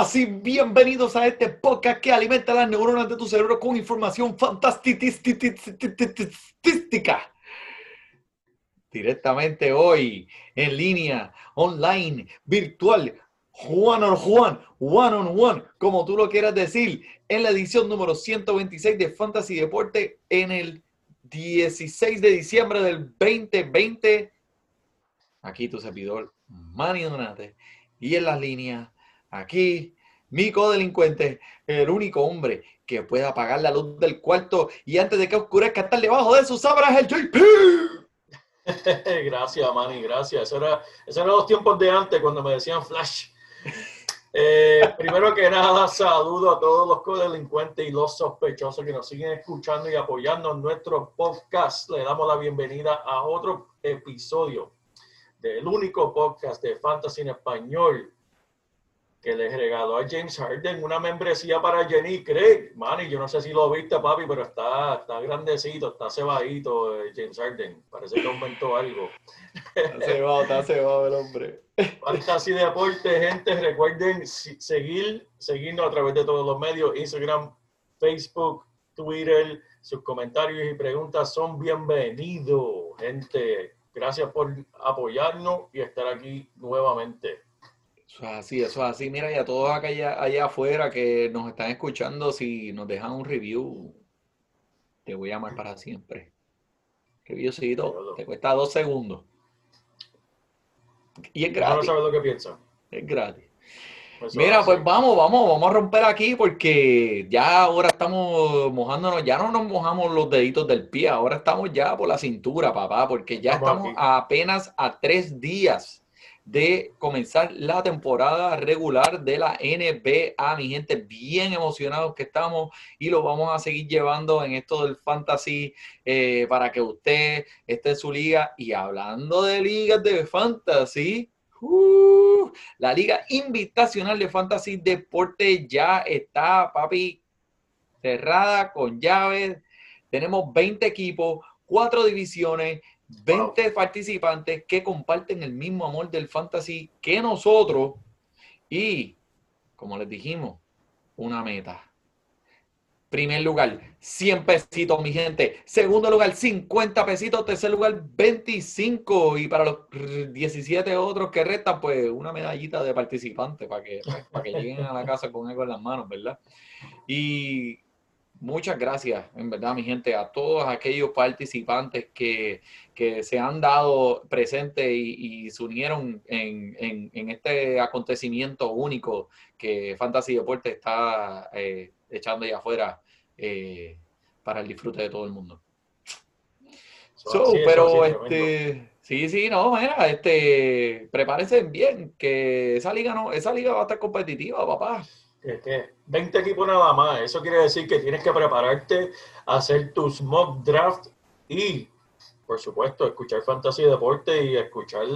buenas 0.00 0.16
y 0.16 0.24
bienvenidos 0.24 1.14
a 1.14 1.26
este 1.26 1.50
podcast 1.50 2.00
que 2.00 2.10
alimenta 2.10 2.54
las 2.54 2.70
neuronas 2.70 3.06
de 3.06 3.16
tu 3.16 3.26
cerebro 3.26 3.60
con 3.60 3.76
información 3.76 4.38
fantástica. 4.38 5.06
Directamente 8.90 9.74
hoy, 9.74 10.26
en 10.54 10.76
línea, 10.76 11.34
online, 11.54 12.26
virtual, 12.44 13.14
one 13.68 14.06
on 14.06 14.18
one, 14.24 14.58
one 14.78 15.16
on 15.16 15.38
one, 15.38 15.62
como 15.76 16.06
tú 16.06 16.16
lo 16.16 16.30
quieras 16.30 16.54
decir, 16.54 17.04
en 17.28 17.42
la 17.42 17.50
edición 17.50 17.86
número 17.86 18.14
126 18.14 18.96
de 18.96 19.10
Fantasy 19.10 19.56
Deporte 19.56 20.20
en 20.30 20.50
el 20.50 20.82
16 21.24 22.22
de 22.22 22.30
diciembre 22.30 22.82
del 22.82 23.14
2020. 23.18 24.32
Aquí 25.42 25.68
tu 25.68 25.78
servidor, 25.78 26.32
Manny 26.48 27.02
Donate. 27.02 27.54
Y 27.98 28.14
en 28.14 28.24
las 28.24 28.40
líneas, 28.40 28.88
aquí, 29.30 29.94
mi 30.30 30.52
codelincuente, 30.52 31.40
el 31.66 31.90
único 31.90 32.22
hombre 32.22 32.64
que 32.86 33.02
puede 33.02 33.24
apagar 33.24 33.60
la 33.60 33.70
luz 33.70 33.98
del 33.98 34.20
cuarto 34.20 34.68
y 34.84 34.98
antes 34.98 35.18
de 35.18 35.28
que 35.28 35.36
oscurezca 35.36 35.82
estar 35.82 36.00
debajo 36.00 36.34
de 36.34 36.44
sus 36.44 36.60
sábanas, 36.60 36.98
el 36.98 37.06
JP. 37.06 37.36
gracias, 39.24 39.74
Manny, 39.74 40.02
gracias. 40.02 40.42
Eso 40.42 40.56
era, 40.56 40.82
esos 41.06 41.22
eran 41.22 41.28
los 41.36 41.46
tiempos 41.46 41.78
de 41.78 41.90
antes 41.90 42.20
cuando 42.20 42.42
me 42.42 42.52
decían 42.52 42.84
flash. 42.84 43.28
Eh, 44.32 44.82
primero 44.98 45.34
que 45.34 45.48
nada, 45.48 45.88
saludo 45.88 46.56
a 46.56 46.60
todos 46.60 46.88
los 46.88 47.02
codelincuentes 47.02 47.86
y 47.86 47.90
los 47.90 48.16
sospechosos 48.16 48.84
que 48.84 48.92
nos 48.92 49.08
siguen 49.08 49.32
escuchando 49.32 49.90
y 49.90 49.94
apoyando 49.94 50.52
en 50.52 50.62
nuestro 50.62 51.12
podcast. 51.16 51.90
Le 51.90 52.04
damos 52.04 52.26
la 52.26 52.36
bienvenida 52.36 52.94
a 52.94 53.22
otro 53.22 53.74
episodio 53.82 54.72
del 55.38 55.66
único 55.66 56.12
podcast 56.12 56.62
de 56.62 56.76
Fantasy 56.76 57.22
en 57.22 57.28
Español 57.28 58.12
que 59.20 59.36
les 59.36 59.52
regaló 59.54 59.98
a 59.98 60.08
James 60.08 60.36
Harden 60.38 60.82
una 60.82 60.98
membresía 60.98 61.60
para 61.60 61.86
Jenny 61.86 62.24
Craig. 62.24 62.72
Manny, 62.74 63.08
yo 63.08 63.18
no 63.18 63.28
sé 63.28 63.42
si 63.42 63.50
lo 63.52 63.70
viste, 63.70 63.98
papi, 63.98 64.22
pero 64.26 64.42
está, 64.42 64.94
está 64.94 65.20
grandecito, 65.20 65.88
está 65.88 66.08
cebadito 66.08 67.02
eh, 67.02 67.12
James 67.14 67.38
Harden. 67.38 67.82
Parece 67.90 68.20
que 68.20 68.26
aumentó 68.26 68.76
algo. 68.76 69.10
Está 69.74 70.00
cebado, 70.00 70.42
está 70.42 70.62
cebado 70.62 71.06
el 71.06 71.14
hombre. 71.14 71.62
Fantasy 72.00 72.52
Deporte, 72.52 73.28
gente, 73.28 73.60
recuerden 73.60 74.26
seguir, 74.26 75.28
seguirnos 75.38 75.86
a 75.86 75.90
través 75.90 76.14
de 76.14 76.24
todos 76.24 76.46
los 76.46 76.58
medios, 76.58 76.96
Instagram, 76.96 77.54
Facebook, 77.98 78.64
Twitter, 78.94 79.60
sus 79.82 80.02
comentarios 80.02 80.70
y 80.70 80.74
preguntas 80.74 81.32
son 81.32 81.58
bienvenidos, 81.58 82.96
gente. 82.98 83.76
Gracias 83.92 84.30
por 84.30 84.54
apoyarnos 84.78 85.64
y 85.72 85.80
estar 85.80 86.06
aquí 86.06 86.50
nuevamente. 86.56 87.49
Eso 88.20 88.28
es 88.28 88.36
así, 88.38 88.62
eso 88.62 88.84
es 88.84 88.90
así. 88.90 89.08
Mira, 89.08 89.32
y 89.32 89.34
a 89.36 89.44
todos 89.46 89.70
acá 89.70 89.88
allá, 89.88 90.22
allá 90.22 90.44
afuera 90.44 90.90
que 90.90 91.30
nos 91.32 91.48
están 91.48 91.70
escuchando, 91.70 92.32
si 92.32 92.70
nos 92.72 92.86
dejan 92.86 93.12
un 93.12 93.24
review, 93.24 93.94
te 95.04 95.14
voy 95.14 95.30
a 95.30 95.36
amar 95.36 95.54
para 95.54 95.76
siempre. 95.78 96.30
Reviewcito, 97.24 98.14
te 98.16 98.26
cuesta 98.26 98.52
dos 98.52 98.72
segundos. 98.72 99.24
Y 101.32 101.44
es 101.44 101.50
No 101.52 101.56
gratis, 101.56 101.86
sabes 101.86 102.02
lo 102.02 102.12
que 102.12 102.20
piensan. 102.20 102.58
es 102.90 103.06
gratis. 103.06 103.44
Eso 104.20 104.38
Mira, 104.38 104.58
es 104.60 104.64
pues 104.66 104.84
vamos, 104.84 105.16
vamos, 105.16 105.48
vamos 105.48 105.70
a 105.70 105.72
romper 105.72 106.04
aquí 106.04 106.34
porque 106.34 107.26
ya 107.30 107.62
ahora 107.62 107.88
estamos 107.88 108.70
mojándonos, 108.70 109.24
ya 109.24 109.38
no 109.38 109.50
nos 109.50 109.64
mojamos 109.66 110.12
los 110.12 110.28
deditos 110.28 110.66
del 110.66 110.90
pie, 110.90 111.08
ahora 111.08 111.36
estamos 111.36 111.72
ya 111.72 111.96
por 111.96 112.06
la 112.06 112.18
cintura, 112.18 112.74
papá, 112.74 113.08
porque 113.08 113.40
ya 113.40 113.52
Estamos 113.52 113.70
estamos 113.86 113.88
aquí. 113.92 113.96
apenas 113.98 114.74
a 114.76 115.00
tres 115.00 115.40
días 115.40 116.04
de 116.50 116.94
comenzar 116.98 117.52
la 117.52 117.80
temporada 117.80 118.56
regular 118.56 119.22
de 119.22 119.38
la 119.38 119.56
NBA, 119.62 120.56
mi 120.56 120.68
gente, 120.70 120.96
bien 120.96 121.52
emocionados 121.52 122.12
que 122.16 122.24
estamos 122.24 122.70
y 122.98 123.08
lo 123.08 123.22
vamos 123.22 123.54
a 123.54 123.60
seguir 123.60 123.86
llevando 123.86 124.44
en 124.44 124.54
esto 124.54 124.84
del 124.84 124.96
fantasy 124.96 125.72
eh, 126.04 126.46
para 126.48 126.72
que 126.72 126.80
usted 126.80 127.46
esté 127.68 127.90
en 127.90 127.96
su 127.96 128.10
liga. 128.10 128.52
Y 128.58 128.72
hablando 128.72 129.42
de 129.42 129.60
ligas 129.60 130.02
de 130.02 130.26
fantasy, 130.26 131.30
uh, 131.60 132.50
la 132.78 132.94
Liga 132.94 133.20
Invitacional 133.28 134.18
de 134.18 134.28
Fantasy 134.28 134.76
Deporte 134.76 135.68
ya 135.68 135.98
está, 135.98 136.72
papi, 136.72 137.22
cerrada 138.02 138.72
con 138.72 139.00
llaves. 139.00 139.56
Tenemos 140.10 140.52
20 140.52 140.84
equipos, 140.84 141.46
4 141.66 142.06
divisiones, 142.06 142.80
20 143.24 143.70
participantes 143.72 144.64
que 144.66 144.82
comparten 144.82 145.42
el 145.42 145.52
mismo 145.52 145.86
amor 145.86 146.10
del 146.10 146.28
fantasy 146.28 146.90
que 147.00 147.20
nosotros. 147.20 147.94
Y, 148.68 149.16
como 149.76 149.98
les 149.98 150.08
dijimos, 150.08 150.58
una 151.16 151.42
meta. 151.42 151.84
Primer 153.08 153.42
lugar, 153.42 153.80
100 153.98 154.46
pesitos, 154.46 155.02
mi 155.02 155.12
gente. 155.12 155.60
Segundo 155.64 156.08
lugar, 156.08 156.32
50 156.32 157.04
pesitos. 157.04 157.44
Tercer 157.44 157.72
lugar, 157.72 158.04
25. 158.16 159.36
Y 159.36 159.48
para 159.48 159.64
los 159.64 159.78
17 160.32 160.96
otros 160.96 161.30
que 161.32 161.42
restan, 161.42 161.80
pues 161.80 162.08
una 162.08 162.32
medallita 162.32 162.84
de 162.84 162.94
participante 162.94 163.66
para 163.66 163.82
que, 163.82 164.00
para 164.30 164.44
que 164.44 164.52
lleguen 164.52 164.82
a 164.82 164.92
la 164.92 165.04
casa 165.04 165.32
con 165.32 165.48
algo 165.48 165.64
en 165.64 165.70
las 165.70 165.80
manos, 165.80 166.08
¿verdad? 166.08 166.38
Y 167.08 167.80
muchas 168.40 168.78
gracias, 168.78 169.24
en 169.36 169.50
verdad, 169.50 169.74
mi 169.74 169.82
gente, 169.82 170.14
a 170.14 170.26
todos 170.32 170.66
aquellos 170.66 171.10
participantes 171.10 172.06
que, 172.12 172.62
que 172.94 173.22
se 173.22 173.38
han 173.38 173.60
dado 173.60 174.22
presentes 174.28 174.90
y, 174.90 175.44
y 175.46 175.50
se 175.50 175.62
unieron 175.62 176.22
en, 176.26 176.74
en- 176.78 177.10
en 177.12 177.30
este 177.30 177.78
acontecimiento 177.80 178.70
único 178.72 179.28
que 179.56 179.94
Fantasy 179.98 180.34
Deporte 180.34 180.70
está 180.70 181.50
eh, 181.52 181.92
echando 182.08 182.44
allá 182.46 182.58
afuera 182.58 183.00
eh, 183.36 183.96
para 184.42 184.60
el 184.60 184.68
disfrute 184.68 185.02
de 185.02 185.10
todo 185.10 185.26
el 185.26 185.32
mundo. 185.32 185.60
So, 187.14 187.52
pero 187.66 187.90
tremendo. 188.00 188.26
este, 188.26 188.88
sí, 189.02 189.28
sí, 189.28 189.50
no, 189.50 189.76
mira, 189.78 190.08
este, 190.08 191.08
prepárense 191.12 191.64
bien, 191.64 192.14
que 192.16 192.76
esa 192.76 192.94
liga 192.94 193.14
no, 193.14 193.30
esa 193.32 193.52
liga 193.52 193.72
va 193.72 193.80
a 193.80 193.82
estar 193.82 193.98
competitiva, 193.98 194.66
papá. 194.66 195.04
Que, 195.40 195.60
que 195.60 195.94
20 196.06 196.38
equipos 196.38 196.66
nada 196.66 196.92
más. 196.92 197.20
Eso 197.20 197.40
quiere 197.40 197.58
decir 197.58 197.88
que 197.88 197.98
tienes 197.98 198.22
que 198.22 198.32
prepararte 198.32 199.12
a 199.46 199.56
hacer 199.56 199.92
tus 199.92 200.20
mock 200.22 200.58
draft 200.62 201.06
y, 201.48 201.88
por 202.46 202.58
supuesto, 202.60 203.06
escuchar 203.06 203.42
Fantasy 203.42 203.84
Deporte 203.84 204.44
y 204.44 204.56
escuchar 204.56 205.06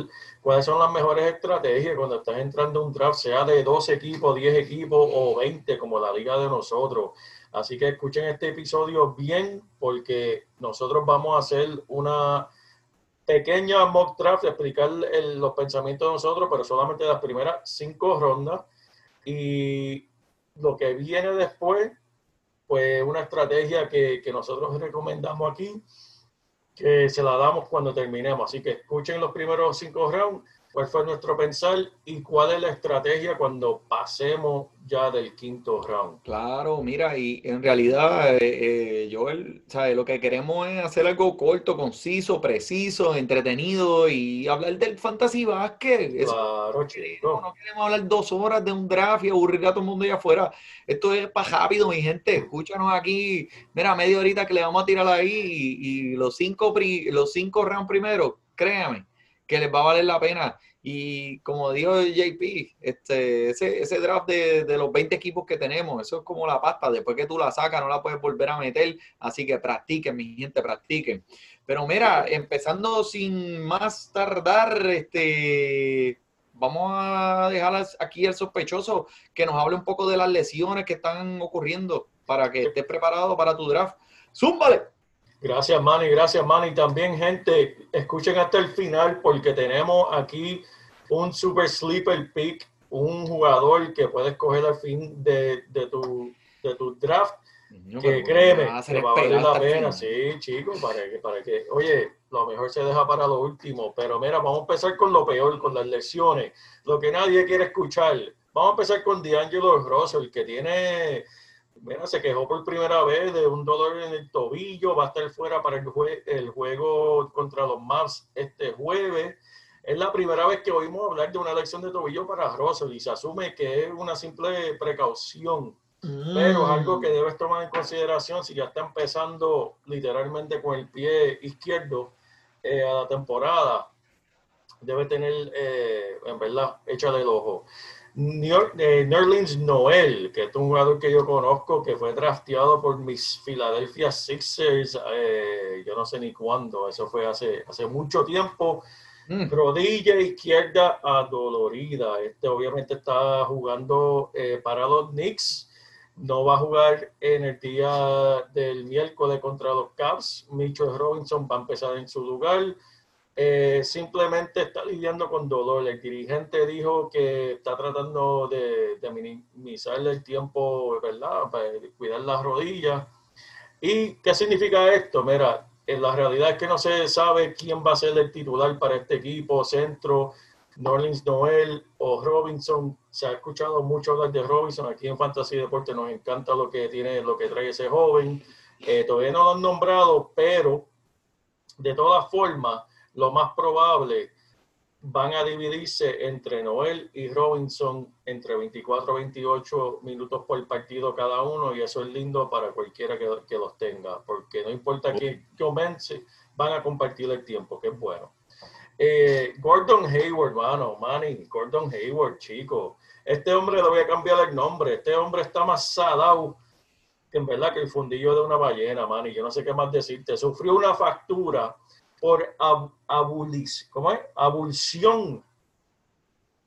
cuáles 0.40 0.64
son 0.64 0.78
las 0.78 0.90
mejores 0.92 1.32
estrategias 1.32 1.96
cuando 1.96 2.16
estás 2.16 2.38
entrando 2.38 2.80
a 2.80 2.84
un 2.86 2.92
draft, 2.92 3.18
sea 3.18 3.44
de 3.44 3.62
12 3.62 3.94
equipos, 3.94 4.34
10 4.34 4.54
equipos 4.56 5.08
o 5.12 5.36
20, 5.36 5.78
como 5.78 5.98
la 5.98 6.12
liga 6.12 6.38
de 6.38 6.46
nosotros. 6.46 7.10
Así 7.52 7.78
que 7.78 7.88
escuchen 7.88 8.24
este 8.26 8.48
episodio 8.48 9.12
bien 9.14 9.62
porque 9.78 10.44
nosotros 10.58 11.04
vamos 11.06 11.36
a 11.36 11.38
hacer 11.38 11.84
una 11.88 12.48
pequeña 13.24 13.86
mock 13.86 14.18
draft, 14.18 14.44
explicar 14.44 14.90
el- 15.12 15.38
los 15.38 15.52
pensamientos 15.54 16.06
de 16.08 16.12
nosotros, 16.12 16.48
pero 16.50 16.64
solamente 16.64 17.04
las 17.04 17.20
primeras 17.20 17.56
cinco 17.64 18.18
rondas. 18.20 18.62
Y 19.24 20.06
lo 20.56 20.76
que 20.76 20.94
viene 20.94 21.32
después, 21.32 21.92
pues 22.66 23.02
una 23.02 23.20
estrategia 23.20 23.88
que, 23.88 24.20
que 24.22 24.32
nosotros 24.32 24.80
recomendamos 24.80 25.50
aquí, 25.50 25.82
que 26.74 27.08
se 27.08 27.22
la 27.22 27.36
damos 27.36 27.68
cuando 27.68 27.92
terminemos. 27.94 28.50
Así 28.50 28.62
que 28.62 28.70
escuchen 28.70 29.20
los 29.20 29.32
primeros 29.32 29.78
cinco 29.78 30.10
rounds 30.10 30.44
cuál 30.74 30.88
fue 30.88 31.04
nuestro 31.04 31.36
pensar 31.36 31.78
y 32.04 32.20
cuál 32.20 32.50
es 32.56 32.60
la 32.60 32.70
estrategia 32.70 33.38
cuando 33.38 33.80
pasemos 33.88 34.66
ya 34.84 35.08
del 35.08 35.36
quinto 35.36 35.80
round. 35.80 36.20
Claro, 36.22 36.82
mira, 36.82 37.16
y 37.16 37.40
en 37.44 37.62
realidad, 37.62 38.34
eh, 38.34 38.38
eh, 39.04 39.10
Joel, 39.10 39.62
¿sabes? 39.68 39.94
lo 39.94 40.04
que 40.04 40.18
queremos 40.18 40.66
es 40.66 40.84
hacer 40.84 41.06
algo 41.06 41.36
corto, 41.36 41.76
conciso, 41.76 42.40
preciso, 42.40 43.14
entretenido 43.14 44.08
y 44.08 44.48
hablar 44.48 44.76
del 44.76 44.98
fantasy 44.98 45.44
basket. 45.44 46.10
Claro, 46.24 46.72
no, 46.74 46.86
chico. 46.88 47.40
no 47.40 47.54
queremos 47.54 47.84
hablar 47.84 48.08
dos 48.08 48.32
horas 48.32 48.64
de 48.64 48.72
un 48.72 48.88
draft 48.88 49.24
y 49.24 49.30
aburrir 49.30 49.64
a 49.66 49.70
todo 49.70 49.78
el 49.80 49.86
mundo 49.86 50.04
allá 50.04 50.16
afuera. 50.16 50.50
Esto 50.88 51.14
es 51.14 51.30
para 51.30 51.50
rápido, 51.50 51.88
mi 51.88 52.02
gente. 52.02 52.34
Escúchanos 52.38 52.92
aquí, 52.92 53.48
mira, 53.74 53.94
media 53.94 54.18
horita 54.18 54.44
que 54.44 54.54
le 54.54 54.62
vamos 54.62 54.82
a 54.82 54.86
tirar 54.86 55.06
ahí 55.06 55.30
y, 55.80 55.88
y 56.10 56.16
los 56.16 56.36
cinco 56.36 56.74
pri- 56.74 57.12
los 57.12 57.32
cinco 57.32 57.64
rounds 57.64 57.86
primero, 57.86 58.40
créame, 58.56 59.06
que 59.46 59.58
les 59.58 59.72
va 59.72 59.80
a 59.80 59.84
valer 59.84 60.04
la 60.04 60.20
pena. 60.20 60.58
Y 60.86 61.38
como 61.40 61.72
dijo 61.72 62.02
JP, 62.02 62.76
este, 62.80 63.50
ese, 63.50 63.80
ese 63.80 64.00
draft 64.00 64.28
de, 64.28 64.64
de 64.64 64.76
los 64.76 64.92
20 64.92 65.14
equipos 65.14 65.46
que 65.46 65.56
tenemos, 65.56 66.02
eso 66.02 66.18
es 66.18 66.24
como 66.24 66.46
la 66.46 66.60
pasta. 66.60 66.90
Después 66.90 67.16
que 67.16 67.26
tú 67.26 67.38
la 67.38 67.50
sacas, 67.50 67.80
no 67.80 67.88
la 67.88 68.02
puedes 68.02 68.20
volver 68.20 68.50
a 68.50 68.58
meter. 68.58 68.96
Así 69.18 69.46
que 69.46 69.58
practiquen, 69.58 70.14
mi 70.14 70.36
gente, 70.36 70.60
practiquen. 70.60 71.24
Pero 71.64 71.86
mira, 71.86 72.26
empezando 72.28 73.02
sin 73.02 73.60
más 73.62 74.12
tardar, 74.12 74.86
este, 74.88 76.20
vamos 76.52 76.90
a 76.94 77.48
dejar 77.50 77.86
aquí 77.98 78.26
al 78.26 78.34
sospechoso 78.34 79.06
que 79.32 79.46
nos 79.46 79.54
hable 79.54 79.76
un 79.76 79.84
poco 79.84 80.06
de 80.06 80.18
las 80.18 80.28
lesiones 80.28 80.84
que 80.84 80.94
están 80.94 81.40
ocurriendo 81.40 82.08
para 82.26 82.50
que 82.50 82.62
estés 82.62 82.84
preparado 82.84 83.36
para 83.36 83.56
tu 83.56 83.66
draft. 83.68 83.96
¡Zúmbale! 84.34 84.93
Gracias, 85.44 85.82
Manny. 85.82 86.08
Gracias, 86.08 86.46
Manny. 86.46 86.72
También, 86.72 87.18
gente, 87.18 87.76
escuchen 87.92 88.38
hasta 88.38 88.56
el 88.56 88.68
final 88.68 89.20
porque 89.20 89.52
tenemos 89.52 90.08
aquí 90.10 90.64
un 91.10 91.34
super 91.34 91.68
sleeper 91.68 92.32
pick, 92.32 92.66
un 92.88 93.26
jugador 93.26 93.92
que 93.92 94.08
puedes 94.08 94.38
coger 94.38 94.64
al 94.64 94.76
fin 94.76 95.22
de, 95.22 95.64
de 95.68 95.86
tu, 95.88 96.32
de 96.62 96.74
tu 96.76 96.94
draft. 96.94 97.34
Que 98.00 98.22
créeme, 98.22 98.68
que 98.86 99.00
va 99.02 99.10
a 99.10 99.14
valer 99.14 99.42
la 99.42 99.60
pena, 99.60 99.92
sí, 99.92 100.36
chicos, 100.38 100.80
para 100.80 101.10
que, 101.10 101.18
para 101.18 101.42
que, 101.42 101.66
oye, 101.72 102.12
lo 102.30 102.46
mejor 102.46 102.70
se 102.70 102.82
deja 102.82 103.06
para 103.06 103.26
lo 103.26 103.40
último, 103.40 103.92
pero 103.94 104.18
mira, 104.18 104.38
vamos 104.38 104.58
a 104.58 104.60
empezar 104.60 104.96
con 104.96 105.12
lo 105.12 105.26
peor, 105.26 105.58
con 105.58 105.74
las 105.74 105.84
lesiones, 105.84 106.52
lo 106.84 106.98
que 106.98 107.10
nadie 107.10 107.44
quiere 107.44 107.64
escuchar. 107.64 108.16
Vamos 108.54 108.70
a 108.70 108.72
empezar 108.74 109.02
con 109.02 109.22
D'Angelo 109.22 109.78
Russell, 109.78 110.30
que 110.30 110.44
tiene, 110.44 111.24
mira, 111.80 112.06
se 112.06 112.20
quejó 112.22 112.46
por 112.48 112.64
primera 112.64 113.02
vez 113.04 113.32
de 113.34 113.46
un 113.46 113.64
dolor 113.64 113.98
en 114.00 114.12
el 114.12 114.30
tobillo, 114.30 114.94
va 114.96 115.04
a 115.04 115.06
estar 115.08 115.28
fuera 115.30 115.62
para 115.62 115.76
el, 115.76 115.84
jue- 115.86 116.22
el 116.26 116.50
juego 116.50 117.32
contra 117.32 117.66
los 117.66 117.80
Mavs 117.82 118.28
este 118.34 118.72
jueves. 118.72 119.36
Es 119.82 119.98
la 119.98 120.10
primera 120.12 120.46
vez 120.46 120.62
que 120.62 120.70
oímos 120.72 121.10
hablar 121.10 121.30
de 121.30 121.38
una 121.38 121.52
lesión 121.52 121.82
de 121.82 121.90
tobillo 121.90 122.26
para 122.26 122.56
Russell 122.56 122.92
y 122.92 123.00
se 123.00 123.10
asume 123.10 123.54
que 123.54 123.84
es 123.84 123.92
una 123.92 124.16
simple 124.16 124.74
precaución 124.74 125.76
pero 126.34 126.64
es 126.64 126.70
algo 126.70 126.98
Mm. 126.98 127.00
que 127.00 127.08
debes 127.08 127.38
tomar 127.38 127.62
en 127.62 127.70
consideración 127.70 128.44
si 128.44 128.52
ya 128.52 128.64
está 128.64 128.80
empezando 128.82 129.78
literalmente 129.86 130.60
con 130.60 130.74
el 130.78 130.86
pie 130.90 131.38
izquierdo 131.40 132.12
eh, 132.62 132.82
a 132.82 132.92
la 132.92 133.08
temporada. 133.08 133.88
Debe 134.82 135.06
tener, 135.06 135.50
eh, 135.54 136.18
en 136.26 136.38
verdad, 136.38 136.76
échale 136.84 137.22
el 137.22 137.28
ojo. 137.28 137.64
New- 138.14 138.70
eh, 138.78 139.04
Noel, 139.58 140.30
que 140.32 140.44
es 140.44 140.54
un 140.56 140.68
jugador 140.68 140.98
que 140.98 141.10
yo 141.10 141.26
conozco, 141.26 141.82
que 141.82 141.96
fue 141.96 142.12
drafteado 142.12 142.80
por 142.80 142.98
mis 142.98 143.40
Philadelphia 143.44 144.12
Sixers, 144.12 144.98
eh, 145.12 145.82
yo 145.84 145.96
no 145.96 146.06
sé 146.06 146.20
ni 146.20 146.32
cuándo, 146.32 146.88
eso 146.88 147.08
fue 147.08 147.26
hace, 147.26 147.64
hace 147.66 147.86
mucho 147.86 148.24
tiempo. 148.24 148.84
Mm. 149.28 149.50
Rodilla 149.50 150.16
izquierda 150.16 151.00
adolorida. 151.02 152.20
Este 152.20 152.46
obviamente 152.46 152.94
está 152.94 153.44
jugando 153.46 154.30
eh, 154.34 154.60
para 154.62 154.86
los 154.86 155.10
Knicks. 155.10 155.70
No 156.16 156.44
va 156.44 156.54
a 156.54 156.58
jugar 156.58 157.12
en 157.20 157.44
el 157.44 157.58
día 157.58 158.44
del 158.52 158.84
miércoles 158.84 159.40
contra 159.40 159.70
los 159.74 159.90
Cavs. 159.94 160.46
Mitchell 160.50 160.96
Robinson 160.96 161.48
va 161.50 161.56
a 161.56 161.60
empezar 161.60 161.96
en 161.96 162.06
su 162.06 162.20
lugar. 162.24 162.76
Eh, 163.36 163.80
simplemente 163.82 164.62
está 164.62 164.84
lidiando 164.84 165.28
con 165.28 165.48
dolor. 165.48 165.86
El 165.88 166.00
dirigente 166.00 166.66
dijo 166.66 167.10
que 167.10 167.52
está 167.52 167.76
tratando 167.76 168.48
de, 168.48 168.98
minimizar 169.12 169.98
el 169.98 170.22
tiempo, 170.22 171.00
¿verdad? 171.00 171.50
Para 171.50 171.64
cuidar 171.96 172.20
las 172.20 172.42
rodillas. 172.42 173.06
¿Y 173.80 174.14
qué 174.16 174.34
significa 174.34 174.92
esto? 174.94 175.24
Mira, 175.24 175.66
en 175.86 176.00
la 176.00 176.14
realidad 176.14 176.50
es 176.50 176.58
que 176.58 176.66
no 176.66 176.78
se 176.78 177.08
sabe 177.08 177.54
quién 177.54 177.84
va 177.84 177.92
a 177.92 177.96
ser 177.96 178.16
el 178.16 178.32
titular 178.32 178.78
para 178.78 178.96
este 178.96 179.16
equipo, 179.16 179.64
centro, 179.64 180.32
Norlins 180.76 181.26
Noel 181.26 181.84
o 181.98 182.24
Robinson. 182.24 182.96
Se 183.10 183.26
ha 183.26 183.32
escuchado 183.32 183.82
mucho 183.82 184.12
hablar 184.12 184.32
de 184.32 184.42
Robinson. 184.42 184.86
Aquí 184.86 185.08
en 185.08 185.18
Fantasy 185.18 185.56
Deporte 185.56 185.92
nos 185.92 186.10
encanta 186.10 186.54
lo 186.54 186.70
que 186.70 186.88
tiene, 186.88 187.20
lo 187.20 187.36
que 187.36 187.48
trae 187.48 187.68
ese 187.68 187.88
joven. 187.88 188.42
Eh, 188.80 189.04
todavía 189.04 189.32
no 189.32 189.44
lo 189.44 189.50
han 189.52 189.62
nombrado, 189.62 190.32
pero 190.34 190.86
de 191.78 191.94
todas 191.94 192.30
formas, 192.30 192.82
lo 193.14 193.32
más 193.32 193.52
probable 193.54 194.32
van 195.06 195.34
a 195.34 195.44
dividirse 195.44 196.26
entre 196.26 196.62
Noel 196.62 197.10
y 197.12 197.28
Robinson 197.28 198.14
entre 198.24 198.56
24 198.56 199.12
a 199.12 199.16
28 199.16 200.00
minutos 200.02 200.44
por 200.46 200.66
partido 200.66 201.14
cada 201.14 201.42
uno 201.42 201.76
y 201.76 201.82
eso 201.82 202.02
es 202.02 202.08
lindo 202.08 202.48
para 202.48 202.72
cualquiera 202.72 203.18
que, 203.18 203.58
los 203.58 203.76
tenga, 203.76 204.22
porque 204.24 204.62
no 204.62 204.70
importa 204.70 205.12
que 205.12 205.46
comience, 205.58 206.24
van 206.56 206.72
a 206.72 206.82
compartir 206.82 207.30
el 207.30 207.44
tiempo, 207.44 207.78
que 207.78 207.88
es 207.88 207.98
bueno. 207.98 208.32
Eh, 208.96 209.52
Gordon 209.58 210.06
Hayward, 210.06 210.54
mano, 210.54 210.96
Manny, 210.98 211.44
Gordon 211.48 211.92
Hayward, 211.92 212.38
chico. 212.38 212.96
Este 213.24 213.52
hombre 213.52 213.82
le 213.82 213.88
voy 213.88 213.98
a 213.98 214.06
cambiar 214.06 214.48
el 214.48 214.54
nombre. 214.54 214.94
Este 214.94 215.14
hombre 215.14 215.42
está 215.42 215.64
más 215.64 215.92
sadao 215.92 216.56
que 217.30 217.38
en 217.38 217.46
verdad 217.46 217.74
que 217.74 217.80
el 217.80 217.88
fundillo 217.88 218.34
de 218.34 218.40
una 218.42 218.56
ballena, 218.56 219.06
Manny. 219.06 219.34
Yo 219.34 219.42
no 219.42 219.50
sé 219.50 219.64
qué 219.64 219.74
más 219.74 219.90
decirte. 219.90 220.36
Sufrió 220.36 220.76
una 220.76 220.94
factura 220.94 221.76
por 222.24 222.56
ab 222.58 222.90
abulis, 223.06 223.86
¿cómo 223.92 224.10
es? 224.10 224.18
Abulsión. 224.34 225.44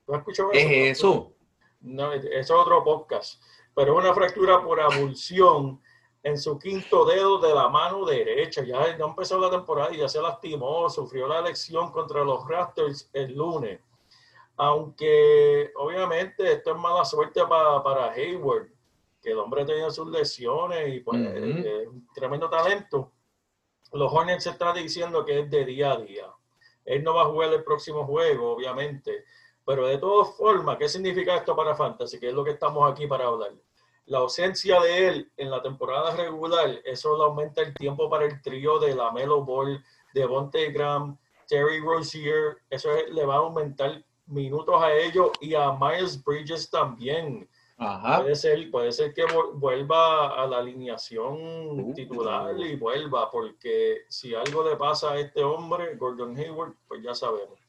¿Tú 0.06 0.14
has 0.14 0.20
escuchado 0.20 0.52
¿Qué 0.52 0.60
eso? 0.60 0.70
es 0.70 1.00
eso? 1.00 1.34
No, 1.82 2.14
eso 2.14 2.30
es 2.30 2.52
otro 2.52 2.84
podcast. 2.84 3.42
Pero 3.74 3.94
es 3.98 4.06
una 4.06 4.14
fractura 4.14 4.64
por 4.64 4.80
abulsión 4.80 5.82
en 6.22 6.38
su 6.38 6.60
quinto 6.60 7.06
dedo 7.06 7.40
de 7.40 7.56
la 7.56 7.70
mano 7.70 8.06
derecha. 8.06 8.64
Ya 8.64 8.96
no 8.98 9.08
empezó 9.08 9.40
la 9.40 9.50
temporada 9.50 9.92
y 9.92 9.98
ya 9.98 10.08
se 10.08 10.22
lastimó, 10.22 10.92
sufrió 10.92 11.28
la 11.28 11.40
elección 11.40 11.92
contra 11.92 12.24
los 12.24 12.48
Raptors 12.48 13.10
el 13.12 13.34
lunes. 13.34 13.80
Aunque 14.58 15.72
obviamente 15.76 16.52
esto 16.52 16.76
es 16.76 16.78
mala 16.78 17.04
suerte 17.04 17.44
para, 17.48 17.82
para 17.82 18.12
Hayward, 18.12 18.68
que 19.20 19.32
el 19.32 19.40
hombre 19.40 19.66
tenía 19.66 19.90
sus 19.90 20.08
lesiones 20.08 20.94
y 20.94 21.00
pues 21.00 21.18
un 21.18 22.08
tremendo 22.14 22.48
talento. 22.48 23.12
Los 23.94 24.12
Hornets 24.12 24.44
se 24.44 24.50
está 24.50 24.74
diciendo 24.74 25.24
que 25.26 25.40
es 25.40 25.50
de 25.50 25.66
día 25.66 25.94
a 25.94 25.98
día. 25.98 26.26
Él 26.86 27.04
no 27.04 27.14
va 27.16 27.24
a 27.24 27.26
jugar 27.26 27.54
el 27.54 27.64
próximo 27.64 28.06
juego, 28.06 28.52
obviamente. 28.52 29.24
Pero 29.66 29.86
de 29.88 29.98
todas 29.98 30.36
formas, 30.38 30.78
¿qué 30.78 30.88
significa 30.88 31.36
esto 31.36 31.56
para 31.56 31.76
Fantasy? 31.76 32.20
Que 32.20 32.30
es 32.30 32.34
lo 32.34 32.44
que 32.44 32.52
estamos 32.52 32.90
aquí 32.90 33.08
para 33.08 33.26
hablar. 33.26 33.54
La 34.06 34.20
ausencia 34.20 34.80
de 34.80 35.08
él 35.08 35.32
en 35.36 35.52
la 35.52 35.62
temporada 35.62 36.16
regular, 36.16 36.80
eso 36.86 37.18
le 37.18 37.24
aumenta 37.26 37.62
el 37.62 37.74
tiempo 37.74 38.10
para 38.10 38.26
el 38.26 38.42
trío 38.42 38.80
de 38.80 38.96
la 38.96 39.12
Melo 39.12 39.44
Ball, 39.44 39.84
de 40.14 40.26
Bonte 40.26 40.72
Graham, 40.72 41.18
Terry 41.48 41.82
Rozier. 41.82 42.58
Eso 42.70 42.94
es- 42.94 43.10
le 43.10 43.26
va 43.26 43.36
a 43.36 43.40
aumentar 43.40 44.02
minutos 44.28 44.82
a 44.82 44.94
ellos 44.94 45.32
y 45.42 45.54
a 45.56 45.74
Miles 45.74 46.24
Bridges 46.24 46.70
también. 46.70 47.50
Ajá. 47.80 48.22
Puede 48.24 48.36
ser, 48.36 48.72
puede 48.72 48.92
ser 48.92 49.14
que 49.14 49.24
vu- 49.26 49.54
vuelva 49.54 50.42
a 50.42 50.48
la 50.48 50.58
alineación 50.58 51.36
Uh. 51.80 51.94
titular 51.94 52.56
y 52.60 52.76
vuelva, 52.76 53.30
porque 53.30 54.00
si 54.10 54.34
algo 54.34 54.68
le 54.68 54.76
pasa 54.78 55.12
a 55.12 55.20
este 55.20 55.44
hombre, 55.44 55.96
Gordon 55.96 56.36
Hayward, 56.38 56.74
pues 56.88 57.04
ya 57.04 57.14
sabemos. 57.14 57.60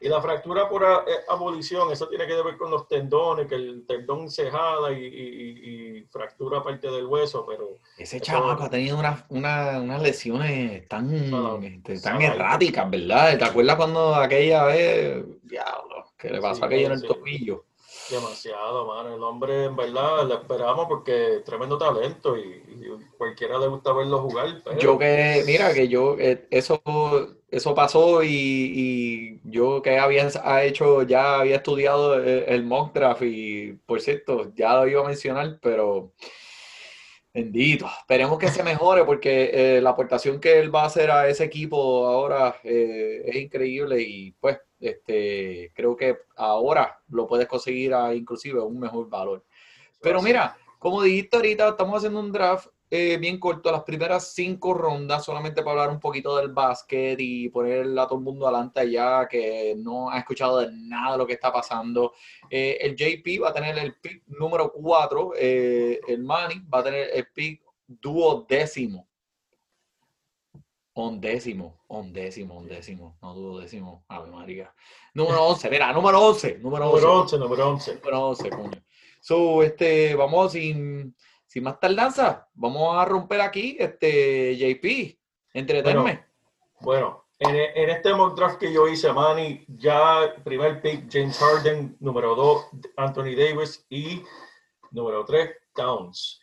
Y 0.00 0.08
la 0.08 0.20
fractura 0.22 0.68
por 0.68 0.84
eh, 0.84 0.86
abolición, 1.28 1.90
eso 1.90 2.08
tiene 2.08 2.26
que 2.26 2.40
ver 2.40 2.56
con 2.56 2.70
los 2.70 2.86
tendones, 2.86 3.48
que 3.48 3.56
el 3.56 3.84
tendón 3.86 4.30
se 4.30 4.48
jala 4.50 4.92
y, 4.92 5.02
y- 5.04 5.98
y- 5.98 6.02
fractura 6.04 6.62
parte 6.62 6.88
del 6.90 7.06
hueso, 7.06 7.44
pero 7.48 7.68
Ese 7.96 8.20
chamaco 8.20 8.62
ha 8.64 8.70
tenido 8.70 8.96
una- 8.98 9.26
una- 9.30 9.80
unas 9.80 10.00
lesiones 10.02 10.86
tan, 10.88 11.08
Salado. 11.30 11.60
este, 11.62 12.00
tan 12.00 12.20
erráticas, 12.22 12.88
¿verdad? 12.88 13.36
¿Te 13.38 13.44
acuerdas 13.44 13.76
cuando 13.76 14.14
aquella 14.14 14.64
vez, 14.66 15.24
diablo, 15.42 16.04
que 16.16 16.30
le 16.30 16.40
pasó 16.40 16.60
Sí, 16.60 16.64
aquello 16.66 16.86
en 16.86 16.92
el 16.92 17.00
sí. 17.00 17.06
tobillo? 17.08 17.64
Demasiado, 18.10 18.86
mano. 18.86 19.14
El 19.14 19.22
hombre, 19.22 19.64
en 19.64 19.76
verdad, 19.76 20.26
lo 20.26 20.34
esperamos 20.34 20.86
porque 20.88 21.42
tremendo 21.44 21.78
talento 21.78 22.36
y, 22.36 22.62
cualquiera 23.16 23.58
le 23.58 23.68
gusta 23.68 23.92
verlo 23.92 24.20
jugar. 24.20 24.62
Yo 24.78 24.98
que, 24.98 25.42
mira, 25.46 25.72
que 25.74 25.88
yo, 25.88 26.16
eh, 26.18 26.46
eso, 26.50 26.80
eso 27.50 27.74
pasó 27.74 28.22
y, 28.22 28.28
y 28.30 29.40
yo 29.44 29.82
que 29.82 29.98
había 29.98 30.28
ha 30.44 30.62
hecho, 30.64 31.02
ya 31.02 31.40
había 31.40 31.56
estudiado 31.56 32.14
el, 32.14 32.44
el 32.46 32.68
draft 32.94 33.22
y, 33.22 33.72
por 33.86 34.00
cierto, 34.00 34.52
ya 34.54 34.74
lo 34.74 34.88
iba 34.88 35.02
a 35.02 35.08
mencionar, 35.08 35.58
pero 35.60 36.12
Bendito. 37.32 37.86
Esperemos 38.00 38.38
que 38.38 38.48
se 38.48 38.62
mejore 38.62 39.04
porque 39.04 39.50
eh, 39.52 39.80
la 39.80 39.90
aportación 39.90 40.40
que 40.40 40.58
él 40.58 40.74
va 40.74 40.82
a 40.82 40.86
hacer 40.86 41.10
a 41.10 41.28
ese 41.28 41.44
equipo 41.44 42.06
ahora 42.06 42.56
eh, 42.64 43.22
es 43.26 43.36
increíble 43.36 44.00
y 44.00 44.32
pues 44.32 44.58
este, 44.80 45.70
creo 45.74 45.94
que 45.94 46.18
ahora 46.36 47.00
lo 47.08 47.26
puedes 47.26 47.46
conseguir 47.46 47.94
a 47.94 48.14
inclusive 48.14 48.60
un 48.60 48.80
mejor 48.80 49.08
valor. 49.08 49.44
Pero 50.00 50.22
mira, 50.22 50.56
como 50.78 51.02
dijiste 51.02 51.36
ahorita, 51.36 51.68
estamos 51.70 51.98
haciendo 51.98 52.20
un 52.20 52.32
draft 52.32 52.68
eh, 52.90 53.18
bien 53.18 53.38
corto, 53.38 53.70
las 53.70 53.82
primeras 53.82 54.32
cinco 54.32 54.72
rondas, 54.72 55.24
solamente 55.24 55.62
para 55.62 55.82
hablar 55.82 55.94
un 55.94 56.00
poquito 56.00 56.36
del 56.36 56.48
básquet 56.48 57.18
y 57.20 57.50
poner 57.50 57.86
a 57.98 58.06
todo 58.06 58.18
el 58.18 58.24
mundo 58.24 58.46
adelante 58.46 58.80
allá 58.80 59.28
que 59.28 59.74
no 59.76 60.10
ha 60.10 60.18
escuchado 60.18 60.60
de 60.60 60.70
nada 60.72 61.12
de 61.12 61.18
lo 61.18 61.26
que 61.26 61.34
está 61.34 61.52
pasando. 61.52 62.14
Eh, 62.48 62.78
el 62.80 62.96
JP 62.96 63.42
va 63.42 63.50
a 63.50 63.52
tener 63.52 63.76
el 63.78 63.94
pick 63.96 64.22
número 64.28 64.72
4, 64.72 65.32
eh, 65.36 66.00
el 66.08 66.22
Manny 66.22 66.60
va 66.72 66.78
a 66.78 66.84
tener 66.84 67.10
el 67.12 67.26
pick 67.28 67.62
duodécimo. 67.86 69.06
Ondécimo, 70.94 71.84
ondécimo, 71.86 72.56
ondécimo, 72.56 73.18
no 73.22 73.34
duodécimo, 73.34 74.04
Ave 74.08 74.30
María. 74.30 74.74
Número 75.14 75.44
11, 75.44 75.70
mira, 75.70 75.92
número 75.92 76.20
11, 76.20 76.58
número 76.58 76.90
11. 76.90 77.06
Número 77.06 77.20
11, 77.20 77.38
número 77.38 77.68
11. 77.68 77.94
Número 77.94 78.26
11, 78.28 78.50
coño. 78.50 78.84
So, 79.20 79.62
este, 79.62 80.14
vamos 80.14 80.52
sin, 80.52 81.14
sin 81.48 81.64
más 81.64 81.80
tardanza, 81.80 82.46
vamos 82.54 82.94
a 82.94 83.04
romper 83.06 83.40
aquí, 83.40 83.76
este, 83.80 84.54
JP, 84.56 85.18
entretenme. 85.54 86.26
Bueno, 86.80 87.24
en, 87.38 87.56
en 87.56 87.90
este 87.90 88.14
mock 88.14 88.36
draft 88.36 88.58
que 88.58 88.72
yo 88.72 88.86
hice, 88.86 89.12
Manny, 89.12 89.64
ya 89.66 90.34
primer 90.44 90.82
pick 90.82 91.10
James 91.10 91.38
Harden, 91.38 91.96
número 92.00 92.34
2 92.34 92.66
Anthony 92.98 93.34
Davis 93.34 93.84
y 93.88 94.22
número 94.90 95.24
3 95.24 95.50
Towns. 95.74 96.40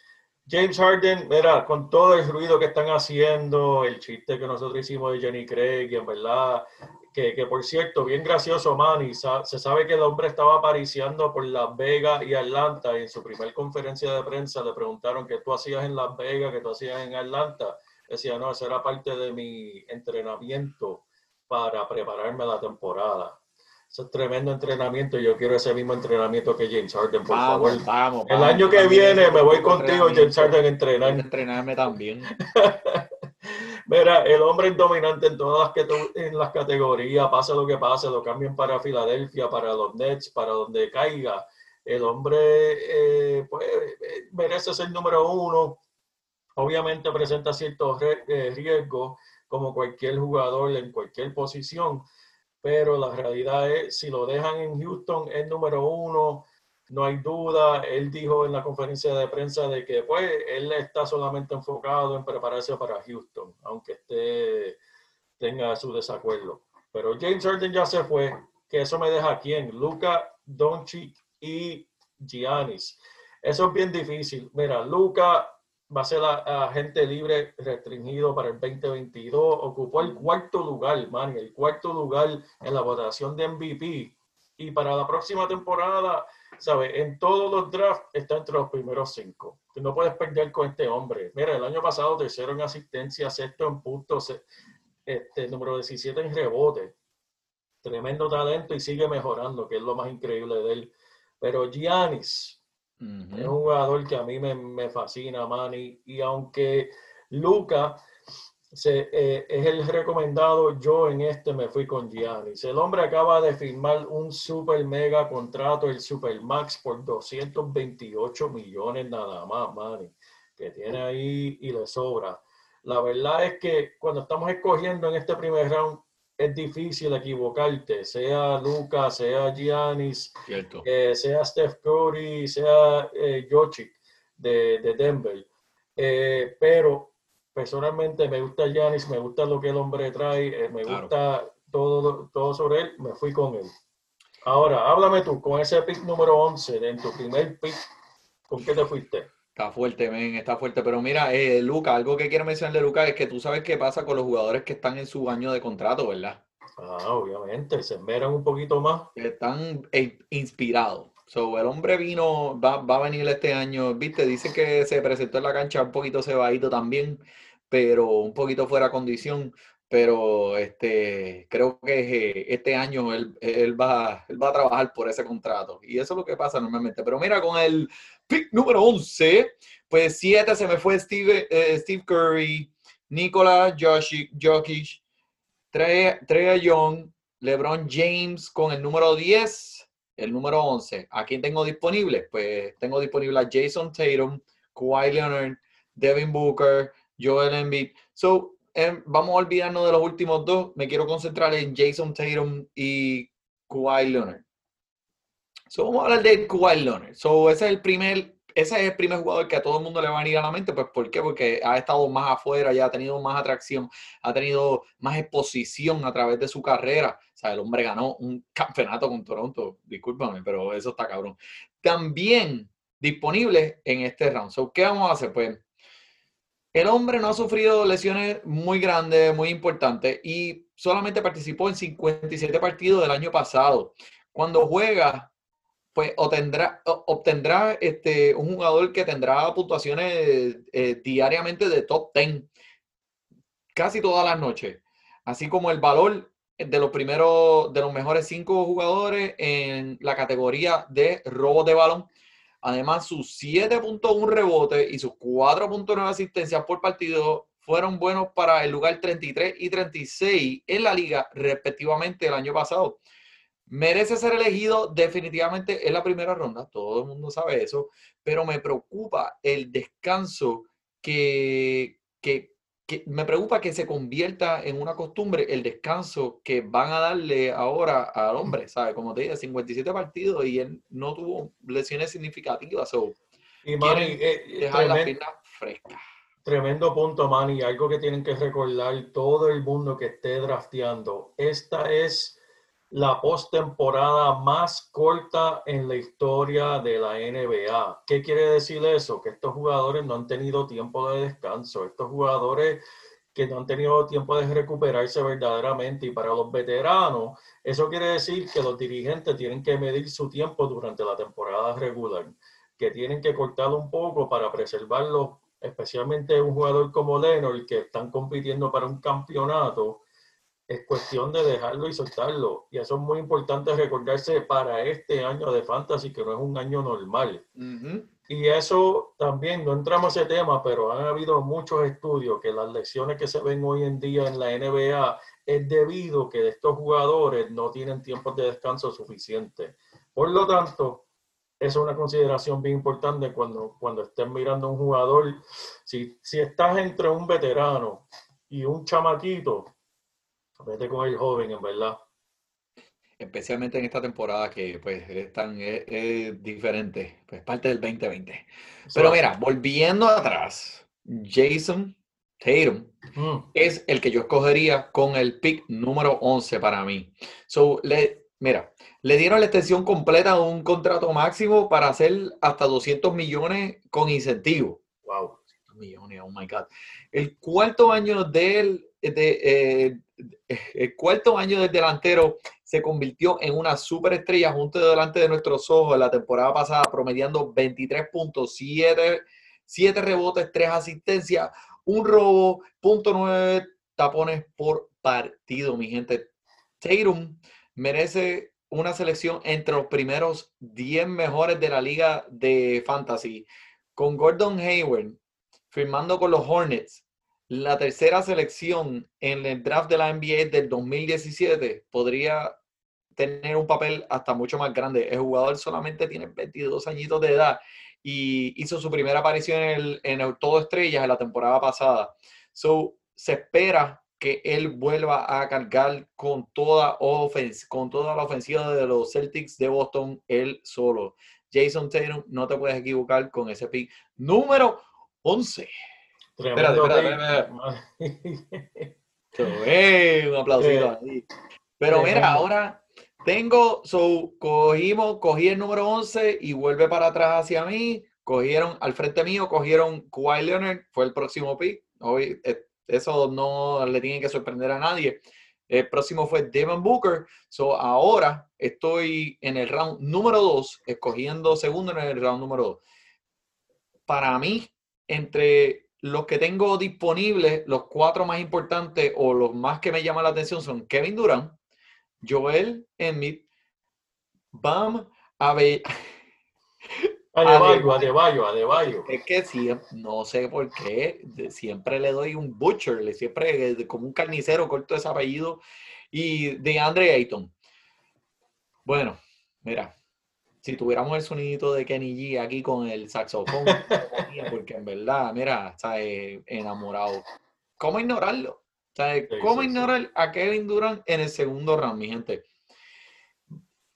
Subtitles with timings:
[0.48, 5.14] James Harden, mira, con todo el ruido que están haciendo, el chiste que nosotros hicimos
[5.14, 6.64] de Jenny Craig, y en verdad,
[7.16, 11.32] que, que por cierto, bien gracioso, Manny, sa- se sabe que el hombre estaba apariciando
[11.32, 15.38] por Las Vegas y Atlanta, y en su primer conferencia de prensa le preguntaron qué
[15.40, 17.78] tú hacías en Las Vegas, qué tú hacías en Atlanta.
[18.10, 21.06] Decía, no, eso era parte de mi entrenamiento
[21.48, 23.40] para prepararme a la temporada.
[23.90, 27.70] Eso es tremendo entrenamiento y yo quiero ese mismo entrenamiento que James Harden, por favor.
[27.72, 28.26] Vamos, vamos.
[28.30, 30.08] El vamos, año que viene me voy contigo.
[30.14, 31.10] James Harden, a entrenar.
[31.12, 32.22] entrenarme también.
[33.88, 38.24] Mira, el hombre es dominante en todas las, en categorías, pase lo que pase, lo
[38.24, 41.46] cambien para Filadelfia, para los Nets, para donde caiga.
[41.84, 43.68] El hombre eh, pues,
[44.32, 45.77] merece ser número uno.
[46.56, 52.01] Obviamente presenta ciertos eh, riesgos, como cualquier jugador en cualquier posición,
[52.62, 56.46] pero la realidad es, si lo dejan en Houston, es número uno,
[56.89, 57.82] no hay duda.
[57.82, 62.25] Él dijo en la conferencia de prensa de que pues él está solamente enfocado en
[62.25, 64.77] prepararse para Houston, aunque esté
[65.38, 66.62] tenga su desacuerdo.
[66.92, 68.34] Pero James Harden ya se fue,
[68.70, 71.88] que eso me deja quién, Luca Doncic y
[72.20, 73.00] Giannis.
[73.42, 74.50] Eso es bien difícil.
[74.54, 75.51] Mira, Luca
[75.96, 79.58] va a ser agente libre restringido para el 2022.
[79.62, 82.30] Ocupó el cuarto lugar, man, el cuarto lugar
[82.62, 84.18] en la votación de MVP.
[84.58, 86.25] Y para la próxima temporada,
[86.60, 86.92] ¿sabes?
[86.96, 89.60] En todos los drafts está entre los primeros cinco.
[89.74, 91.32] Tú no puedes perder con este hombre.
[91.36, 94.42] Mira, el año pasado tercero en asistencia, sexto en puntos,
[95.06, 96.96] este, número 17 en rebote.
[97.82, 100.94] Tremendo talento y sigue mejorando, que es lo más increíble de él.
[101.40, 102.62] Pero Giannis,
[103.00, 106.02] es un jugador que a mí me, me fascina, Manny.
[106.06, 106.90] Y aunque
[107.30, 107.98] Luca
[108.75, 112.63] se, eh, es el recomendado, yo en este me fui con Giannis.
[112.63, 119.10] El hombre acaba de firmar un super mega contrato, el Super Max, por 228 millones
[119.10, 120.12] nada más, Manny,
[120.55, 122.39] que tiene ahí y le sobra.
[122.84, 126.00] La verdad es que cuando estamos escogiendo en este primer round,
[126.38, 130.34] es difícil equivocarte, sea Luca, sea Giannis,
[130.84, 133.91] eh, sea Steph Curry, sea eh, Jokic
[134.36, 135.48] de, de Denver.
[135.96, 137.15] Eh, pero
[137.56, 141.02] personalmente me gusta Giannis, me gusta lo que el hombre trae, eh, me Claro.
[141.02, 143.66] gusta todo, todo sobre él, me fui con él.
[144.44, 147.74] Ahora, háblame tú, con ese pick número 11, de en tu primer pick,
[148.48, 149.28] ¿con qué te fuiste?
[149.50, 150.84] Está fuerte, men, está fuerte.
[150.84, 153.78] Pero mira, eh, Luca, algo que quiero mencionar de Luca es que tú sabes qué
[153.78, 156.44] pasa con los jugadores que están en su año de contrato, ¿verdad?
[156.78, 159.04] Ah, obviamente, se esmeran un poquito más.
[159.16, 161.08] Están eh, inspirados.
[161.27, 165.39] So, el hombre vino, va, va a venir este año, viste, dice que se presentó
[165.39, 167.20] en la cancha un poquito cebadito también,
[167.67, 169.53] pero un poquito fuera de condición.
[169.88, 175.08] Pero este, creo que eh, este año él, él va, él va a trabajar por
[175.10, 175.79] ese contrato.
[175.84, 177.03] Y eso es lo que pasa normalmente.
[177.03, 177.88] Pero mira, con el
[178.27, 179.51] pick número 11,
[179.88, 182.72] pues 7 se me fue Steve, eh, Steve Curry,
[183.10, 185.03] Nikola Jokic,
[185.72, 187.10] Trey Young,
[187.41, 189.75] LeBron James con el número 10,
[190.18, 191.08] el número 11.
[191.12, 192.28] ¿A quién tengo disponible?
[192.32, 194.40] Pues tengo disponible a Jason Tatum,
[194.74, 195.58] Kawhi Leonard,
[195.94, 197.92] Devin Booker, Joel Embiid.
[198.14, 200.72] So, em, vamos a olvidarnos de los últimos dos.
[200.76, 203.30] Me quiero concentrar en Jason Tatum y
[203.70, 204.44] Kawhi Leonard.
[205.68, 207.16] So, vamos a hablar de Kawhi Leonard.
[207.16, 210.02] So, ese es el primer, ese es el primer jugador que a todo el mundo
[210.02, 210.74] le va a venir a la mente.
[210.74, 211.22] Pues, ¿por qué?
[211.22, 213.90] Porque ha estado más afuera, ya ha tenido más atracción,
[214.22, 217.20] ha tenido más exposición a través de su carrera.
[217.52, 219.80] El hombre ganó un campeonato con Toronto.
[219.84, 221.38] Discúlpame, pero eso está cabrón.
[221.82, 224.52] También disponible en este round.
[224.52, 225.34] So, ¿qué vamos a hacer?
[225.34, 225.60] Pues,
[226.74, 232.60] el hombre no ha sufrido lesiones muy grandes, muy importantes, y solamente participó en 57
[232.60, 233.94] partidos del año pasado.
[234.32, 235.32] Cuando juega
[235.96, 242.44] pues obtendrá este, un jugador que tendrá puntuaciones eh, diariamente de top 10
[243.74, 244.82] casi todas las noches,
[245.24, 250.86] así como el valor de los primeros, de los mejores cinco jugadores en la categoría
[250.90, 252.08] de robos de balón.
[252.62, 259.02] Además, sus 7.1 rebotes y sus 4.9 asistencias por partido fueron buenos para el lugar
[259.02, 263.00] 33 y 36 en la liga, respectivamente, el año pasado.
[263.68, 267.90] Merece ser elegido definitivamente en la primera ronda, todo el mundo sabe eso,
[268.22, 270.66] pero me preocupa el descanso
[271.02, 272.55] que, que,
[272.86, 277.51] que- me preocupa que se convierta en una costumbre el descanso que van a darle
[277.51, 278.94] ahora al hombre, ¿sabes?
[278.94, 283.13] Como te dije, 57 partidos y él no tuvo lesiones significativas, so,
[283.63, 285.94] Y Manny, eh, eh, dejar las tremen- piernas frescas.
[286.44, 287.63] Tremendo punto, Manny.
[287.63, 291.34] Algo que tienen que recordar todo el mundo que esté drafteando.
[291.38, 292.35] Esta es
[292.92, 298.04] la postemporada más corta en la historia de la NBA.
[298.06, 299.22] ¿Qué quiere decir eso?
[299.22, 301.86] Que estos jugadores no han tenido tiempo de descanso.
[301.86, 302.84] Estos jugadores
[303.34, 306.06] que no han tenido tiempo de recuperarse verdaderamente.
[306.06, 310.68] Y para los veteranos, eso quiere decir que los dirigentes tienen que medir su tiempo
[310.68, 312.32] durante la temporada regular,
[312.77, 318.12] que tienen que cortarlo un poco para preservarlos especialmente un jugador como Leonard, que están
[318.12, 320.01] compitiendo para un campeonato,
[320.68, 322.68] es cuestión de dejarlo y soltarlo.
[322.72, 326.58] Y eso es muy importante recordarse para este año de Fantasy, que no es un
[326.58, 327.46] año normal.
[328.28, 332.72] Y eso también, no entramos a ese tema, pero han habido muchos estudios que las
[332.72, 337.52] lecciones que se ven hoy en día en la NBA es debido que estos jugadores
[337.52, 339.76] no tienen tiempos de descanso suficiente.
[340.12, 341.06] Por lo tanto,
[341.60, 345.36] es una consideración bien importante cuando, cuando estén mirando a un jugador.
[345.84, 348.08] Si, si estás entre un veterano
[348.50, 349.75] y un chamaquito,
[350.64, 351.98] vete con el joven, en verdad.
[353.18, 358.46] Especialmente en esta temporada que pues es tan es, es diferente, pues parte del 2020.
[358.94, 360.86] Pero mira, volviendo atrás,
[361.24, 361.96] Jason
[362.40, 362.86] Tatum
[363.16, 367.14] Mm, es el que yo escogería con el pick número 11 para mí.
[367.48, 372.66] So, le, mira, le dieron la extensión completa a un contrato máximo para hacer hasta
[372.68, 374.82] 200 millones con incentivo.
[375.03, 375.40] wow.
[375.75, 376.66] 200 millones, oh my God.
[377.11, 380.00] El cuarto año del, de, eh,
[380.74, 385.94] el cuarto año del delantero se convirtió en una superestrella junto delante de nuestros ojos
[385.94, 389.22] en la temporada pasada, promediando 23 puntos, 7,
[389.66, 391.51] 7 rebotes, 3 asistencias,
[391.85, 396.31] un robo, punto 9 tapones por partido, mi gente.
[396.79, 397.40] Tatum
[397.75, 403.46] merece una selección entre los primeros 10 mejores de la liga de fantasy.
[403.94, 405.14] Con Gordon Hayward
[405.75, 407.05] firmando con los Hornets,
[407.50, 412.55] la tercera selección en el draft de la NBA del 2017 podría
[413.14, 415.09] tener un papel hasta mucho más grande.
[415.09, 417.59] El jugador solamente tiene 22 añitos de edad
[418.01, 422.16] y hizo su primera aparición en el, en el Todo Estrellas en la temporada pasada.
[422.53, 428.74] So, se espera que él vuelva a cargar con toda, ofens con toda la ofensiva
[428.74, 431.18] de los Celtics de Boston él solo.
[431.51, 434.79] Jason Tatum, no te puedes equivocar con ese pick número
[435.27, 435.68] 11.
[436.38, 437.50] Tremendo espérate,
[437.98, 438.20] pick.
[439.66, 440.25] ¡Eh!
[440.29, 441.25] un aplausito ahí.
[441.79, 442.83] Pero mira, ahora
[443.25, 448.03] tengo, so, cogimos, cogí el número 11 y vuelve para atrás hacia mí.
[448.24, 451.83] Cogieron al frente mío, cogieron Kawhi Leonard, fue el próximo pick.
[452.01, 455.22] Hoy, eh, eso no le tiene que sorprender a nadie.
[455.68, 457.25] El próximo fue Devin Booker.
[457.50, 462.77] So, ahora estoy en el round número 2, escogiendo segundo en el round número 2.
[464.05, 464.68] Para mí,
[465.07, 470.24] entre los que tengo disponibles, los cuatro más importantes o los más que me llaman
[470.24, 471.51] la atención son Kevin Durant,
[472.27, 473.41] Joel Embiid,
[474.51, 475.07] Bam
[475.39, 475.81] Abe.
[477.33, 479.03] Adebayo, Adebayo, Adebayo.
[479.09, 483.87] Es que siempre, no sé por qué, siempre le doy un butcher, le siempre eh,
[483.87, 485.59] como un carnicero corto ese apellido.
[486.11, 487.51] Y de Andre Ayton.
[488.85, 489.18] Bueno,
[489.63, 489.94] mira,
[490.66, 493.66] si tuviéramos el sonidito de Kenny G aquí con el saxofón,
[494.50, 497.24] porque en verdad, mira, está enamorado.
[497.78, 498.64] ¿Cómo ignorarlo?
[498.98, 499.28] ¿Sabes?
[499.30, 502.46] Sí, ¿Cómo ignorar a Kevin Durant en el segundo round, mi gente?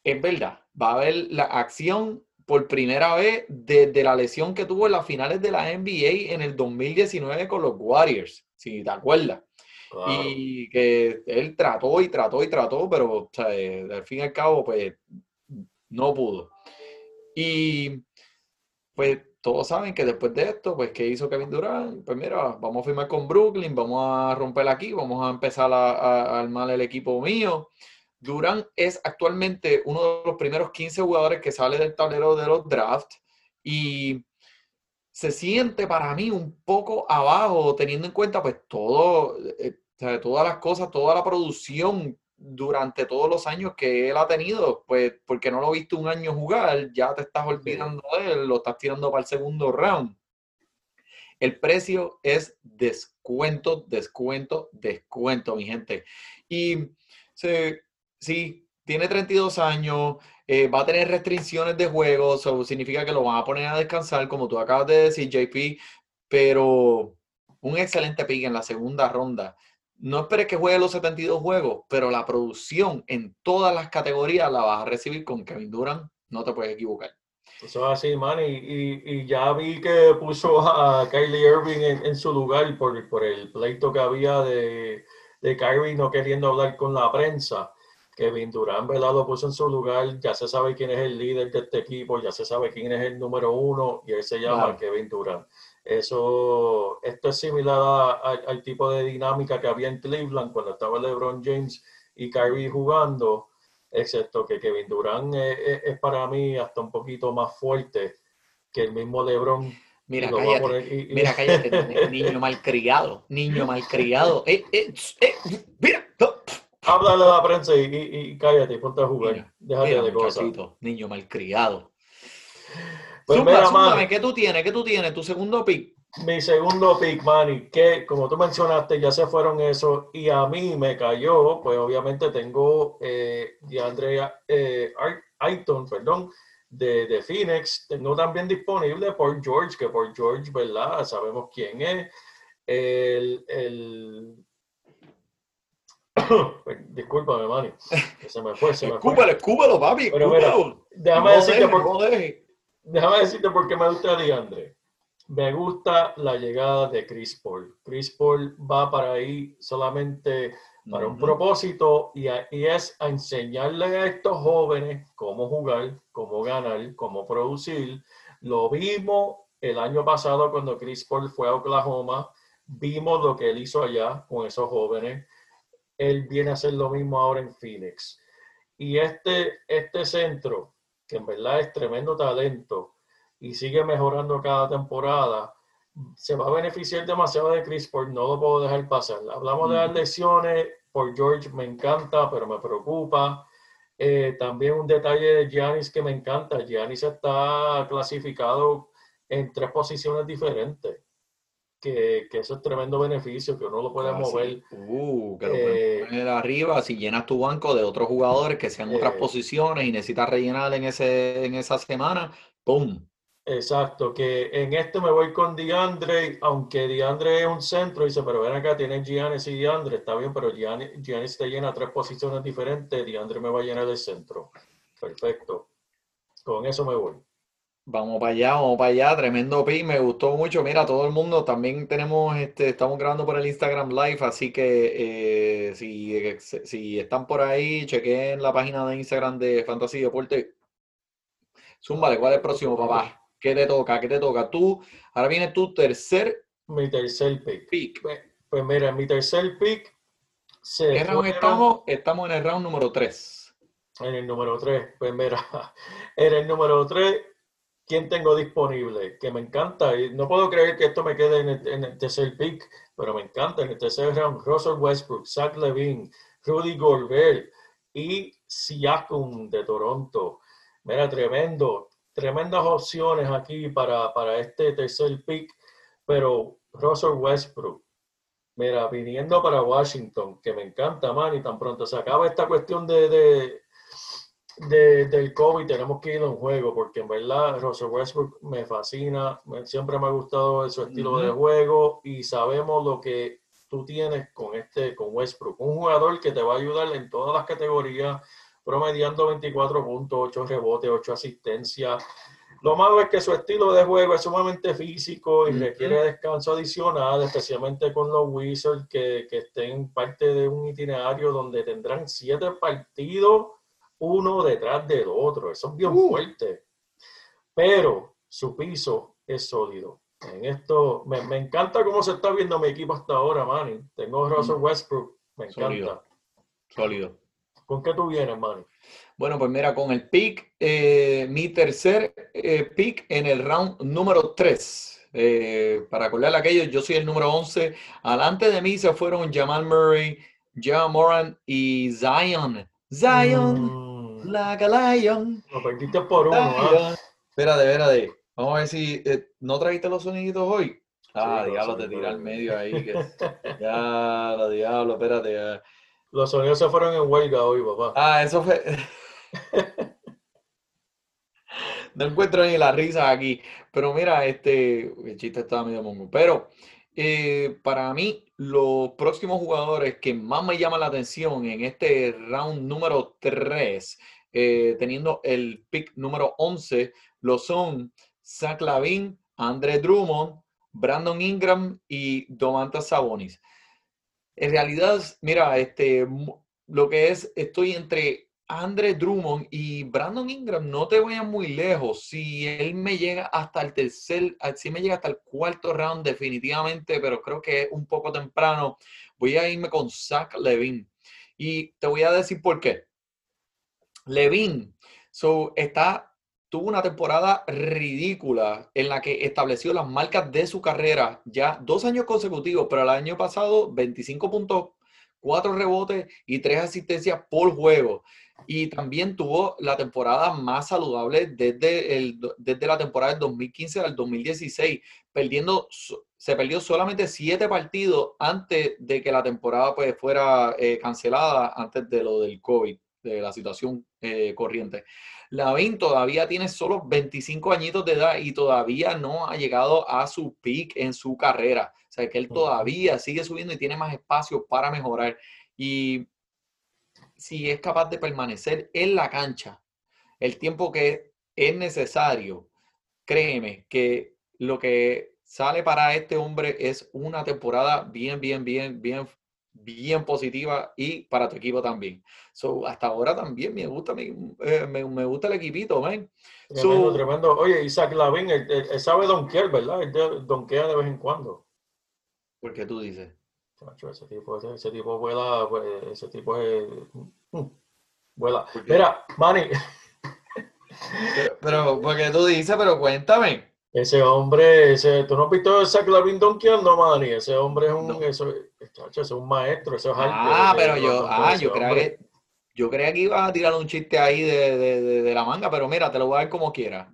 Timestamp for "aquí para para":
273.29-274.37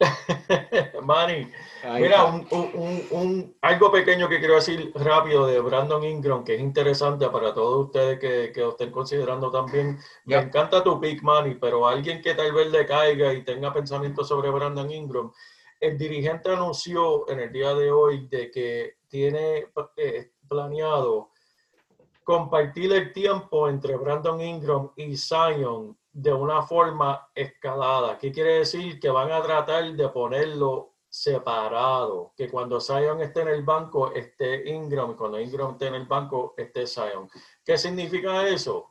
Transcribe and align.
Manny, 1.02 1.50
Ahí 1.84 2.02
Mira, 2.02 2.24
un, 2.24 2.46
un- 2.50 3.06
un- 3.10 3.56
algo 3.62 3.90
pequeño 3.92 4.28
que 4.28 4.38
quiero 4.38 4.54
decir 4.56 4.92
rápido 4.96 5.46
de 5.46 5.60
Brandon 5.60 6.02
Ingram, 6.04 6.42
que 6.44 6.54
es 6.56 6.60
interesante 6.60 7.28
para 7.30 7.54
todos 7.54 7.86
ustedes 7.86 8.18
que, 8.18 8.50
que 8.52 8.60
lo 8.60 8.70
estén 8.70 8.90
considerando 8.90 9.50
también. 9.50 9.98
Me 10.24 10.36
encanta 10.36 10.82
tu 10.82 11.00
pick, 11.00 11.22
Manny, 11.22 11.54
pero 11.54 11.86
alguien 11.86 12.20
que 12.20 12.34
tal 12.34 12.52
vez 12.52 12.68
le 12.70 12.84
caiga 12.86 13.32
y 13.32 13.42
tenga 13.44 13.72
pensamientos 13.72 14.26
sobre 14.28 14.50
Brandon 14.50 14.90
Ingram, 14.90 15.32
el 15.80 15.96
dirigente 15.96 16.50
anunció 16.50 17.28
en 17.28 17.40
el 17.40 17.52
día 17.52 17.74
de 17.74 17.90
hoy 17.90 18.26
de 18.28 18.50
que 18.50 18.98
tiene 19.08 19.66
eh, 19.96 20.32
planeado 20.48 21.30
compartir 22.24 22.92
el 22.92 23.12
tiempo 23.12 23.68
entre 23.68 23.96
Brandon 23.96 24.40
Ingram 24.40 24.90
y 24.96 25.16
Zion 25.16 25.96
de 26.12 26.32
una 26.32 26.62
forma 26.62 27.30
escalada. 27.34 28.18
¿Qué 28.18 28.32
quiere 28.32 28.58
decir? 28.58 29.00
Que 29.00 29.08
van 29.08 29.30
a 29.32 29.40
tratar 29.42 29.92
de 29.92 30.08
ponerlo 30.08 30.94
separado, 31.08 32.32
que 32.36 32.50
cuando 32.50 32.80
Zion 32.80 33.22
esté 33.22 33.40
en 33.40 33.48
el 33.48 33.62
banco 33.62 34.12
esté 34.12 34.68
Ingram 34.68 35.12
y 35.12 35.14
cuando 35.14 35.40
Ingram 35.40 35.70
esté 35.70 35.86
en 35.86 35.94
el 35.94 36.06
banco 36.06 36.54
esté 36.56 36.86
Zion. 36.86 37.30
¿Qué 37.64 37.78
significa 37.78 38.46
eso? 38.46 38.90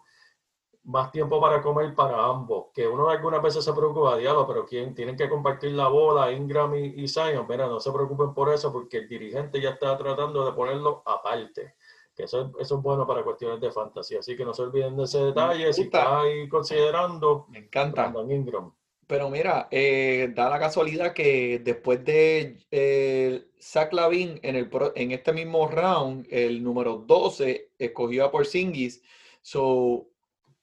Más 0.87 1.11
tiempo 1.11 1.39
para 1.41 1.61
comer 1.61 1.93
para 1.93 2.23
ambos. 2.25 2.67
Que 2.73 2.87
uno 2.87 3.09
algunas 3.09 3.41
veces 3.41 3.63
se 3.63 3.73
preocupa, 3.73 4.17
diablo, 4.17 4.47
pero 4.47 4.65
¿quién? 4.65 4.95
Tienen 4.95 5.15
que 5.17 5.27
compartir 5.29 5.71
la 5.73 5.89
bola, 5.89 6.31
Ingram 6.31 6.73
y, 6.75 7.03
y 7.03 7.07
Zion. 7.07 7.45
Mira, 7.47 7.67
no 7.67 7.79
se 7.79 7.91
preocupen 7.91 8.33
por 8.33 8.53
eso 8.53 8.71
porque 8.71 8.99
el 8.99 9.09
dirigente 9.09 9.59
ya 9.61 9.71
está 9.71 9.97
tratando 9.97 10.45
de 10.45 10.53
ponerlo 10.53 11.03
aparte. 11.05 11.75
Que 12.15 12.23
eso, 12.23 12.41
es- 12.41 12.47
eso 12.61 12.77
es 12.77 12.81
bueno 12.81 13.05
para 13.05 13.21
cuestiones 13.23 13.59
de 13.59 13.69
fantasía. 13.71 14.19
Así 14.19 14.35
que 14.37 14.45
no 14.45 14.53
se 14.53 14.61
olviden 14.63 14.95
de 14.95 15.03
ese 15.03 15.19
detalle. 15.25 15.71
Si 15.73 15.81
estás 15.83 16.07
ahí 16.07 16.47
considerando 16.47 17.45
Me 17.49 17.59
encanta. 17.59 18.03
Brandon 18.07 18.31
Ingram. 18.31 18.73
Pero 19.05 19.29
mira, 19.29 19.67
eh, 19.71 20.31
da 20.35 20.49
la 20.49 20.57
casualidad 20.59 21.13
que 21.13 21.59
después 21.63 22.03
de 22.03 22.57
eh, 22.71 23.45
Zach 23.61 23.91
Lavin 23.93 24.39
en, 24.41 24.55
el, 24.55 24.69
pro- 24.69 24.91
en 24.95 25.11
este 25.11 25.31
mismo 25.33 25.67
round, 25.67 26.27
el 26.29 26.63
número 26.63 26.95
12 27.05 27.71
escogió 27.77 28.25
a 28.25 28.31
Porzingis. 28.31 29.01
So, 29.41 30.07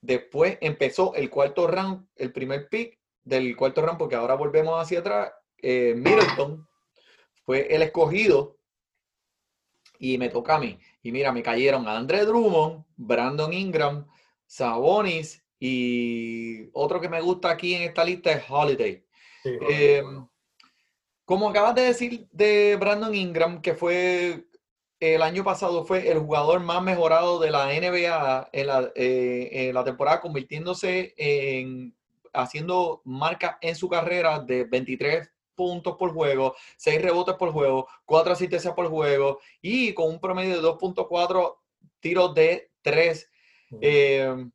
después 0.05 0.59
empezó 0.61 1.15
el 1.15 1.31
cuarto 1.31 1.67
round, 1.67 2.07
el 2.17 2.33
primer 2.33 2.69
pick 2.69 2.99
del 3.23 3.57
cuarto 3.57 3.81
round, 3.83 3.99
porque 3.99 4.15
ahora 4.17 4.35
volvemos 4.35 4.81
hacia 4.81 4.99
atrás. 5.01 5.33
eh, 5.59 5.95
Middleton 5.97 6.67
fue 7.45 7.75
el 7.75 7.81
escogido 7.83 8.59
y 9.99 10.19
me 10.19 10.29
toca 10.29 10.57
a 10.57 10.59
mí. 10.59 10.79
Y 11.03 11.11
mira, 11.11 11.33
me 11.33 11.43
cayeron 11.43 11.89
Andre 11.89 12.25
Drummond, 12.27 12.85
Brandon 12.97 13.53
Ingram, 13.53 14.07
Sabonis 14.47 15.43
y 15.59 16.69
otro 16.75 17.01
que 17.01 17.09
me 17.09 17.23
gusta 17.23 17.51
aquí 17.51 17.75
en 17.75 17.83
esta 17.83 18.05
lista 18.05 18.31
es 18.33 18.45
Holiday. 18.49 19.05
Sí, 19.43 19.51
Eh, 19.71 20.03
como 21.25 21.49
acabas 21.49 21.75
de 21.75 21.83
decir 21.83 22.29
de 22.31 22.77
Brandon 22.79 23.15
Ingram, 23.15 23.63
que 23.63 23.75
fue 23.75 24.45
el 25.05 25.23
año 25.23 25.45
pasado 25.45 25.85
fue 25.85 26.11
el 26.11 26.19
jugador 26.19 26.61
más 26.61 26.83
mejorado 26.83 27.39
de 27.39 27.51
la 27.51 27.67
NBA 27.67 28.49
en 28.53 28.67
la, 28.67 28.91
eh, 28.95 29.49
en 29.53 29.75
la 29.75 29.85
temporada, 29.85 30.21
convirtiéndose 30.23 31.15
en 31.19 31.95
haciendo 32.33 33.03
marcas 33.05 33.57
en 33.61 33.77
su 33.77 33.89
carrera 33.89 34.41
de 34.41 34.65
23 34.65 35.31
puntos 35.55 35.97
por 35.97 36.13
juego, 36.13 36.57
6 36.79 37.03
rebotes 37.03 37.35
por 37.35 37.53
juego, 37.53 37.87
4 38.07 38.33
asistencias 38.33 38.75
por 38.75 38.89
juego 38.89 39.41
y 39.61 39.93
con 39.93 40.09
un 40.09 40.21
promedio 40.21 40.57
de 40.57 40.63
2.4 40.63 41.59
tiros 42.01 42.35
de 42.35 42.73
3 42.83 43.31
eh, 43.81 44.51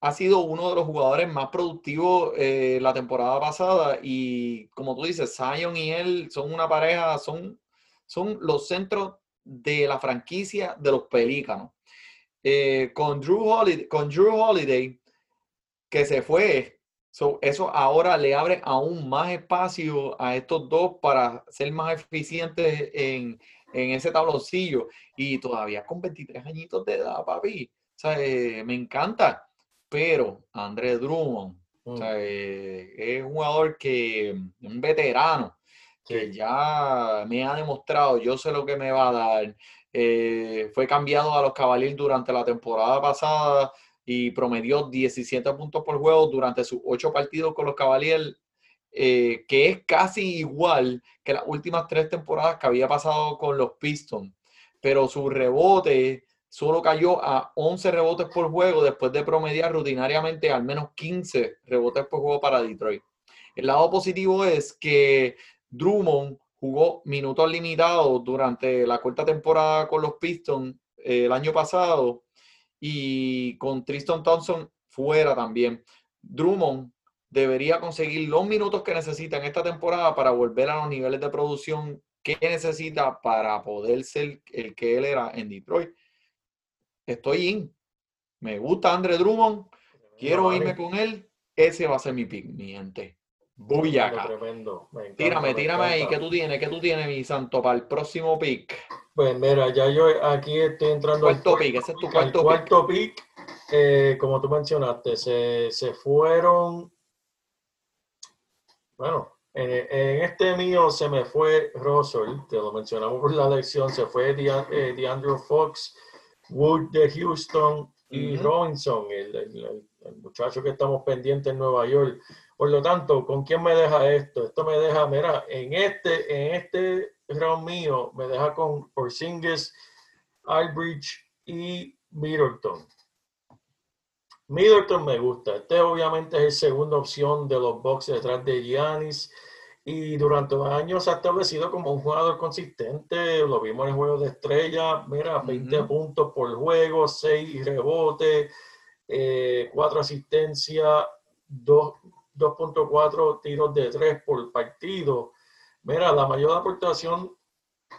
ha 0.00 0.12
sido 0.12 0.40
uno 0.40 0.70
de 0.70 0.74
los 0.76 0.86
jugadores 0.86 1.32
más 1.32 1.48
productivos 1.48 2.32
eh, 2.36 2.78
la 2.80 2.92
temporada 2.92 3.38
pasada 3.38 3.98
y 4.02 4.66
como 4.68 4.94
tú 4.96 5.04
dices, 5.04 5.36
Zion 5.36 5.76
y 5.76 5.92
él 5.92 6.28
son 6.30 6.52
una 6.52 6.68
pareja, 6.68 7.18
son, 7.18 7.60
son 8.06 8.38
los 8.40 8.66
centros 8.66 9.14
de 9.44 9.86
la 9.86 9.98
franquicia 9.98 10.74
de 10.78 10.90
los 10.90 11.02
Pelícanos. 11.04 11.70
Eh, 12.42 12.90
con, 12.94 13.20
Drew 13.20 13.42
Holiday, 13.48 13.88
con 13.88 14.08
Drew 14.08 14.34
Holiday, 14.34 14.98
que 15.88 16.04
se 16.04 16.22
fue, 16.22 16.80
so, 17.10 17.38
eso 17.40 17.70
ahora 17.70 18.16
le 18.16 18.34
abre 18.34 18.60
aún 18.64 19.08
más 19.08 19.30
espacio 19.30 20.20
a 20.20 20.36
estos 20.36 20.68
dos 20.68 20.96
para 21.00 21.44
ser 21.48 21.72
más 21.72 21.94
eficientes 22.00 22.90
en, 22.92 23.38
en 23.72 23.90
ese 23.90 24.10
tabloncillo. 24.10 24.88
Y 25.16 25.38
todavía 25.38 25.84
con 25.86 26.00
23 26.00 26.44
añitos 26.44 26.84
de 26.84 26.94
edad, 26.94 27.24
papi. 27.24 27.70
O 27.72 27.98
sea, 27.98 28.20
eh, 28.20 28.62
me 28.64 28.74
encanta. 28.74 29.46
Pero 29.88 30.44
Andrés 30.52 31.00
Drummond, 31.00 31.56
o 31.84 31.92
Mm. 31.92 31.96
sea, 31.98 32.14
eh, 32.18 32.94
es 32.96 33.22
un 33.22 33.34
jugador 33.34 33.76
que, 33.78 34.34
un 34.62 34.80
veterano, 34.80 35.56
que 36.04 36.32
ya 36.32 37.24
me 37.26 37.44
ha 37.44 37.54
demostrado, 37.54 38.18
yo 38.18 38.36
sé 38.36 38.52
lo 38.52 38.66
que 38.66 38.76
me 38.76 38.90
va 38.92 39.08
a 39.08 39.12
dar. 39.12 39.56
Eh, 39.92 40.70
fue 40.74 40.86
cambiado 40.86 41.32
a 41.34 41.42
los 41.42 41.52
Cavaliers 41.52 41.96
durante 41.96 42.32
la 42.32 42.44
temporada 42.44 43.00
pasada 43.00 43.72
y 44.04 44.30
promedió 44.32 44.88
17 44.88 45.52
puntos 45.54 45.82
por 45.84 45.98
juego 45.98 46.26
durante 46.26 46.64
sus 46.64 46.80
ocho 46.84 47.12
partidos 47.12 47.54
con 47.54 47.66
los 47.66 47.74
Cavaliers, 47.74 48.36
eh, 48.92 49.44
que 49.48 49.68
es 49.70 49.84
casi 49.86 50.36
igual 50.38 51.02
que 51.22 51.34
las 51.34 51.44
últimas 51.46 51.88
tres 51.88 52.08
temporadas 52.10 52.58
que 52.58 52.66
había 52.66 52.88
pasado 52.88 53.38
con 53.38 53.56
los 53.56 53.72
Pistons. 53.80 54.32
Pero 54.80 55.08
su 55.08 55.30
rebote 55.30 56.24
solo 56.48 56.82
cayó 56.82 57.24
a 57.24 57.52
11 57.54 57.90
rebotes 57.90 58.26
por 58.32 58.50
juego 58.50 58.82
después 58.84 59.10
de 59.12 59.24
promediar 59.24 59.72
rutinariamente 59.72 60.52
al 60.52 60.64
menos 60.64 60.90
15 60.94 61.56
rebotes 61.64 62.06
por 62.06 62.20
juego 62.20 62.40
para 62.40 62.62
Detroit. 62.62 63.02
El 63.56 63.66
lado 63.68 63.88
positivo 63.90 64.44
es 64.44 64.72
que 64.72 65.36
Drummond 65.76 66.38
jugó 66.60 67.02
minutos 67.04 67.50
limitados 67.50 68.22
durante 68.22 68.86
la 68.86 68.98
cuarta 68.98 69.24
temporada 69.24 69.88
con 69.88 70.02
los 70.02 70.14
Pistons 70.20 70.76
eh, 70.96 71.24
el 71.24 71.32
año 71.32 71.52
pasado 71.52 72.24
y 72.80 73.58
con 73.58 73.84
Tristan 73.84 74.22
Thompson 74.22 74.70
fuera 74.88 75.34
también. 75.34 75.84
Drummond 76.22 76.92
debería 77.28 77.80
conseguir 77.80 78.28
los 78.28 78.46
minutos 78.46 78.82
que 78.84 78.94
necesita 78.94 79.38
en 79.38 79.44
esta 79.44 79.64
temporada 79.64 80.14
para 80.14 80.30
volver 80.30 80.70
a 80.70 80.76
los 80.76 80.88
niveles 80.88 81.20
de 81.20 81.28
producción 81.28 82.00
que 82.22 82.38
necesita 82.40 83.20
para 83.20 83.62
poder 83.62 84.04
ser 84.04 84.40
el 84.52 84.74
que 84.74 84.96
él 84.96 85.04
era 85.04 85.32
en 85.34 85.48
Detroit. 85.48 85.90
Estoy 87.04 87.48
in. 87.48 87.76
Me 88.40 88.58
gusta 88.58 88.94
Andre 88.94 89.18
Drummond. 89.18 89.66
Quiero 90.16 90.52
irme 90.52 90.76
con 90.76 90.94
él. 90.94 91.28
Ese 91.56 91.86
va 91.86 91.96
a 91.96 91.98
ser 91.98 92.14
mi 92.14 92.24
pick, 92.26 92.46
mi 92.46 92.68
gente. 92.68 93.18
Tremendo. 94.26 94.88
Encanta, 94.92 95.16
Tírame, 95.16 95.48
me 95.48 95.54
tírame 95.54 95.84
ahí. 95.84 96.06
¿Qué 96.08 96.18
tú 96.18 96.28
tienes? 96.30 96.58
¿Qué 96.58 96.66
tú 96.68 96.80
tienes, 96.80 97.06
mi 97.06 97.22
santo, 97.24 97.62
para 97.62 97.76
el 97.76 97.86
próximo 97.86 98.38
pick? 98.38 98.74
Pues 99.14 99.38
mira, 99.38 99.72
ya 99.72 99.88
yo 99.90 100.06
aquí 100.24 100.58
estoy 100.58 100.88
entrando 100.90 101.28
al 101.28 101.40
Cuarto 101.42 101.58
pick. 101.58 101.76
Ese 101.76 101.92
es 101.92 101.98
tu 101.98 102.10
cuarto 102.10 102.32
pick. 102.40 102.42
cuarto 102.42 102.86
pick. 102.86 103.22
eh, 103.70 104.16
como 104.20 104.40
tú 104.40 104.48
mencionaste, 104.48 105.16
se, 105.16 105.70
se 105.70 105.94
fueron. 105.94 106.92
Bueno, 108.98 109.32
en, 109.54 109.70
en 109.70 110.22
este 110.22 110.56
mío 110.56 110.90
se 110.90 111.08
me 111.08 111.24
fue 111.24 111.70
Russell, 111.74 112.40
te 112.48 112.56
lo 112.56 112.72
mencionamos 112.72 113.20
por 113.20 113.32
la 113.34 113.48
lección, 113.48 113.88
se 113.90 114.06
fue 114.06 114.30
eh, 114.30 114.92
DeAndre 114.96 115.38
Fox, 115.48 115.96
Wood 116.50 116.90
de 116.90 117.10
Houston 117.10 117.92
y. 118.10 118.36
Robinson, 118.36 119.06
el- 119.10 119.34
el 120.04 120.16
muchacho 120.16 120.62
que 120.62 120.70
estamos 120.70 121.02
pendientes 121.04 121.52
en 121.52 121.58
Nueva 121.58 121.86
York. 121.86 122.20
Por 122.56 122.70
lo 122.70 122.80
tanto, 122.80 123.26
¿con 123.26 123.42
quién 123.42 123.62
me 123.62 123.74
deja 123.74 124.08
esto? 124.10 124.44
Esto 124.44 124.64
me 124.64 124.78
deja, 124.78 125.06
mira, 125.06 125.44
en 125.48 125.72
este, 125.72 126.46
en 126.46 126.54
este 126.54 127.16
round 127.28 127.64
mío, 127.66 128.12
me 128.14 128.28
deja 128.28 128.54
con 128.54 128.90
Porzingis, 128.90 129.74
Albridge 130.44 131.32
y 131.44 131.98
Middleton. 132.10 132.86
Middleton 134.46 135.04
me 135.04 135.18
gusta. 135.18 135.56
Este 135.56 135.80
obviamente 135.80 136.36
es 136.36 136.42
el 136.44 136.52
segunda 136.52 136.96
opción 136.98 137.48
de 137.48 137.58
los 137.58 137.82
Bucks 137.82 138.06
detrás 138.06 138.44
de 138.44 138.62
Giannis. 138.62 139.32
Y 139.86 140.16
durante 140.16 140.54
los 140.54 140.68
años 140.68 141.04
se 141.04 141.10
ha 141.10 141.14
establecido 141.14 141.70
como 141.70 141.92
un 141.92 142.00
jugador 142.00 142.38
consistente. 142.38 143.38
Lo 143.38 143.60
vimos 143.60 143.84
en 143.84 143.90
el 143.90 143.96
juego 143.96 144.18
de 144.18 144.28
estrella. 144.28 145.04
Mira, 145.08 145.38
20 145.38 145.78
Ujú. 145.78 145.88
puntos 145.88 146.32
por 146.32 146.54
juego, 146.54 147.08
6 147.08 147.64
rebotes, 147.64 148.52
4 149.06 150.00
asistencias, 150.00 151.06
2 151.46 151.94
2.4 152.34 153.40
tiros 153.42 153.74
de 153.74 153.90
3 153.90 154.22
por 154.24 154.50
partido. 154.52 155.32
Mira, 155.82 156.12
la 156.12 156.26
mayor 156.26 156.56
aportación 156.56 157.36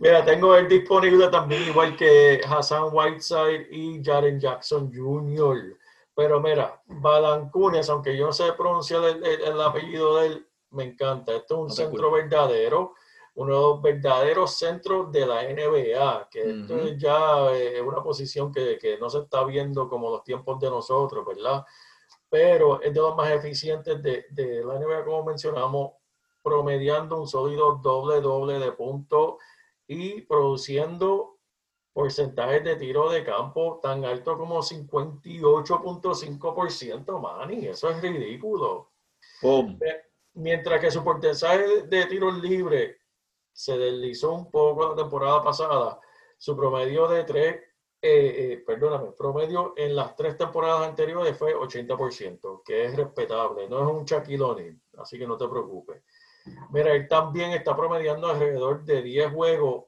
Mira, 0.00 0.24
tengo 0.24 0.54
él 0.56 0.66
disponible 0.66 1.28
también, 1.28 1.62
igual 1.64 1.94
que 1.94 2.40
Hassan 2.48 2.88
Whiteside 2.90 3.66
y 3.70 4.02
Jaren 4.02 4.40
Jackson 4.40 4.90
Jr. 4.92 5.76
Pero 6.14 6.40
mira, 6.40 6.80
Balancunes, 6.86 7.88
aunque 7.90 8.16
yo 8.16 8.26
no 8.26 8.32
sé 8.32 8.52
pronunciar 8.54 9.04
el, 9.04 9.24
el- 9.24 9.42
el 9.42 9.60
apellido 9.60 10.16
de 10.16 10.26
él, 10.28 10.46
me 10.70 10.84
encanta. 10.84 11.34
Esto 11.34 11.54
es 11.54 11.60
un 11.60 11.68
No 11.68 11.74
centro 11.74 12.10
verdadero, 12.10 12.94
uno 13.34 13.54
de 13.54 13.60
los 13.60 13.82
verdaderos 13.82 14.56
centros 14.56 15.12
de 15.12 15.26
la 15.26 15.44
NBA, 15.44 16.28
que 16.30 16.50
esto 16.50 16.74
Ujú. 16.76 16.86
es 16.86 16.98
ya 16.98 17.52
eh, 17.54 17.80
una 17.82 18.02
posición 18.02 18.50
que, 18.52 18.78
que 18.78 18.96
no 18.98 19.10
se 19.10 19.18
está 19.18 19.44
viendo 19.44 19.88
como 19.88 20.10
los 20.10 20.24
tiempos 20.24 20.58
de 20.60 20.70
nosotros, 20.70 21.26
¿verdad? 21.26 21.64
Pero 22.30 22.80
es 22.80 22.92
de 22.94 23.00
los 23.00 23.14
más 23.16 23.30
eficientes 23.32 24.02
de, 24.02 24.24
de 24.30 24.64
la 24.64 24.74
NBA, 24.76 25.04
como 25.04 25.24
mencionamos, 25.24 25.92
promediando 26.42 27.18
un 27.20 27.26
sólido 27.28 27.78
doble-doble 27.82 28.58
de 28.58 28.72
puntos 28.72 29.34
y 29.92 30.20
produciendo 30.20 31.40
porcentajes 31.92 32.62
de 32.62 32.76
tiro 32.76 33.10
de 33.10 33.24
campo 33.24 33.80
tan 33.82 34.04
alto 34.04 34.38
como 34.38 34.62
58.5%, 34.62 37.20
Manny. 37.20 37.66
Eso 37.66 37.90
es 37.90 38.00
ridículo. 38.00 38.92
Pum. 39.40 39.76
Mientras 40.34 40.80
que 40.80 40.92
su 40.92 41.02
porcentaje 41.02 41.88
de 41.88 42.06
tiros 42.06 42.40
libres 42.40 42.98
se 43.52 43.76
deslizó 43.76 44.32
un 44.32 44.48
poco 44.48 44.90
la 44.90 44.94
temporada 44.94 45.42
pasada, 45.42 45.98
su 46.38 46.56
promedio 46.56 47.08
de 47.08 47.24
tres, 47.24 47.56
eh, 48.00 48.52
eh, 48.52 48.62
perdóname, 48.64 49.10
promedio 49.18 49.74
en 49.76 49.96
las 49.96 50.14
tres 50.14 50.38
temporadas 50.38 50.86
anteriores 50.86 51.36
fue 51.36 51.56
80%, 51.56 52.62
que 52.64 52.84
es 52.84 52.94
respetable, 52.94 53.68
no 53.68 53.80
es 53.80 53.86
un 53.92 54.04
Shaquille 54.04 54.40
O'Neal, 54.40 54.80
así 54.98 55.18
que 55.18 55.26
no 55.26 55.36
te 55.36 55.48
preocupes. 55.48 56.00
Mira, 56.70 56.92
él 56.94 57.08
también 57.08 57.52
está 57.52 57.76
promediando 57.76 58.28
alrededor 58.28 58.84
de 58.84 59.02
10 59.02 59.32
juegos 59.32 59.84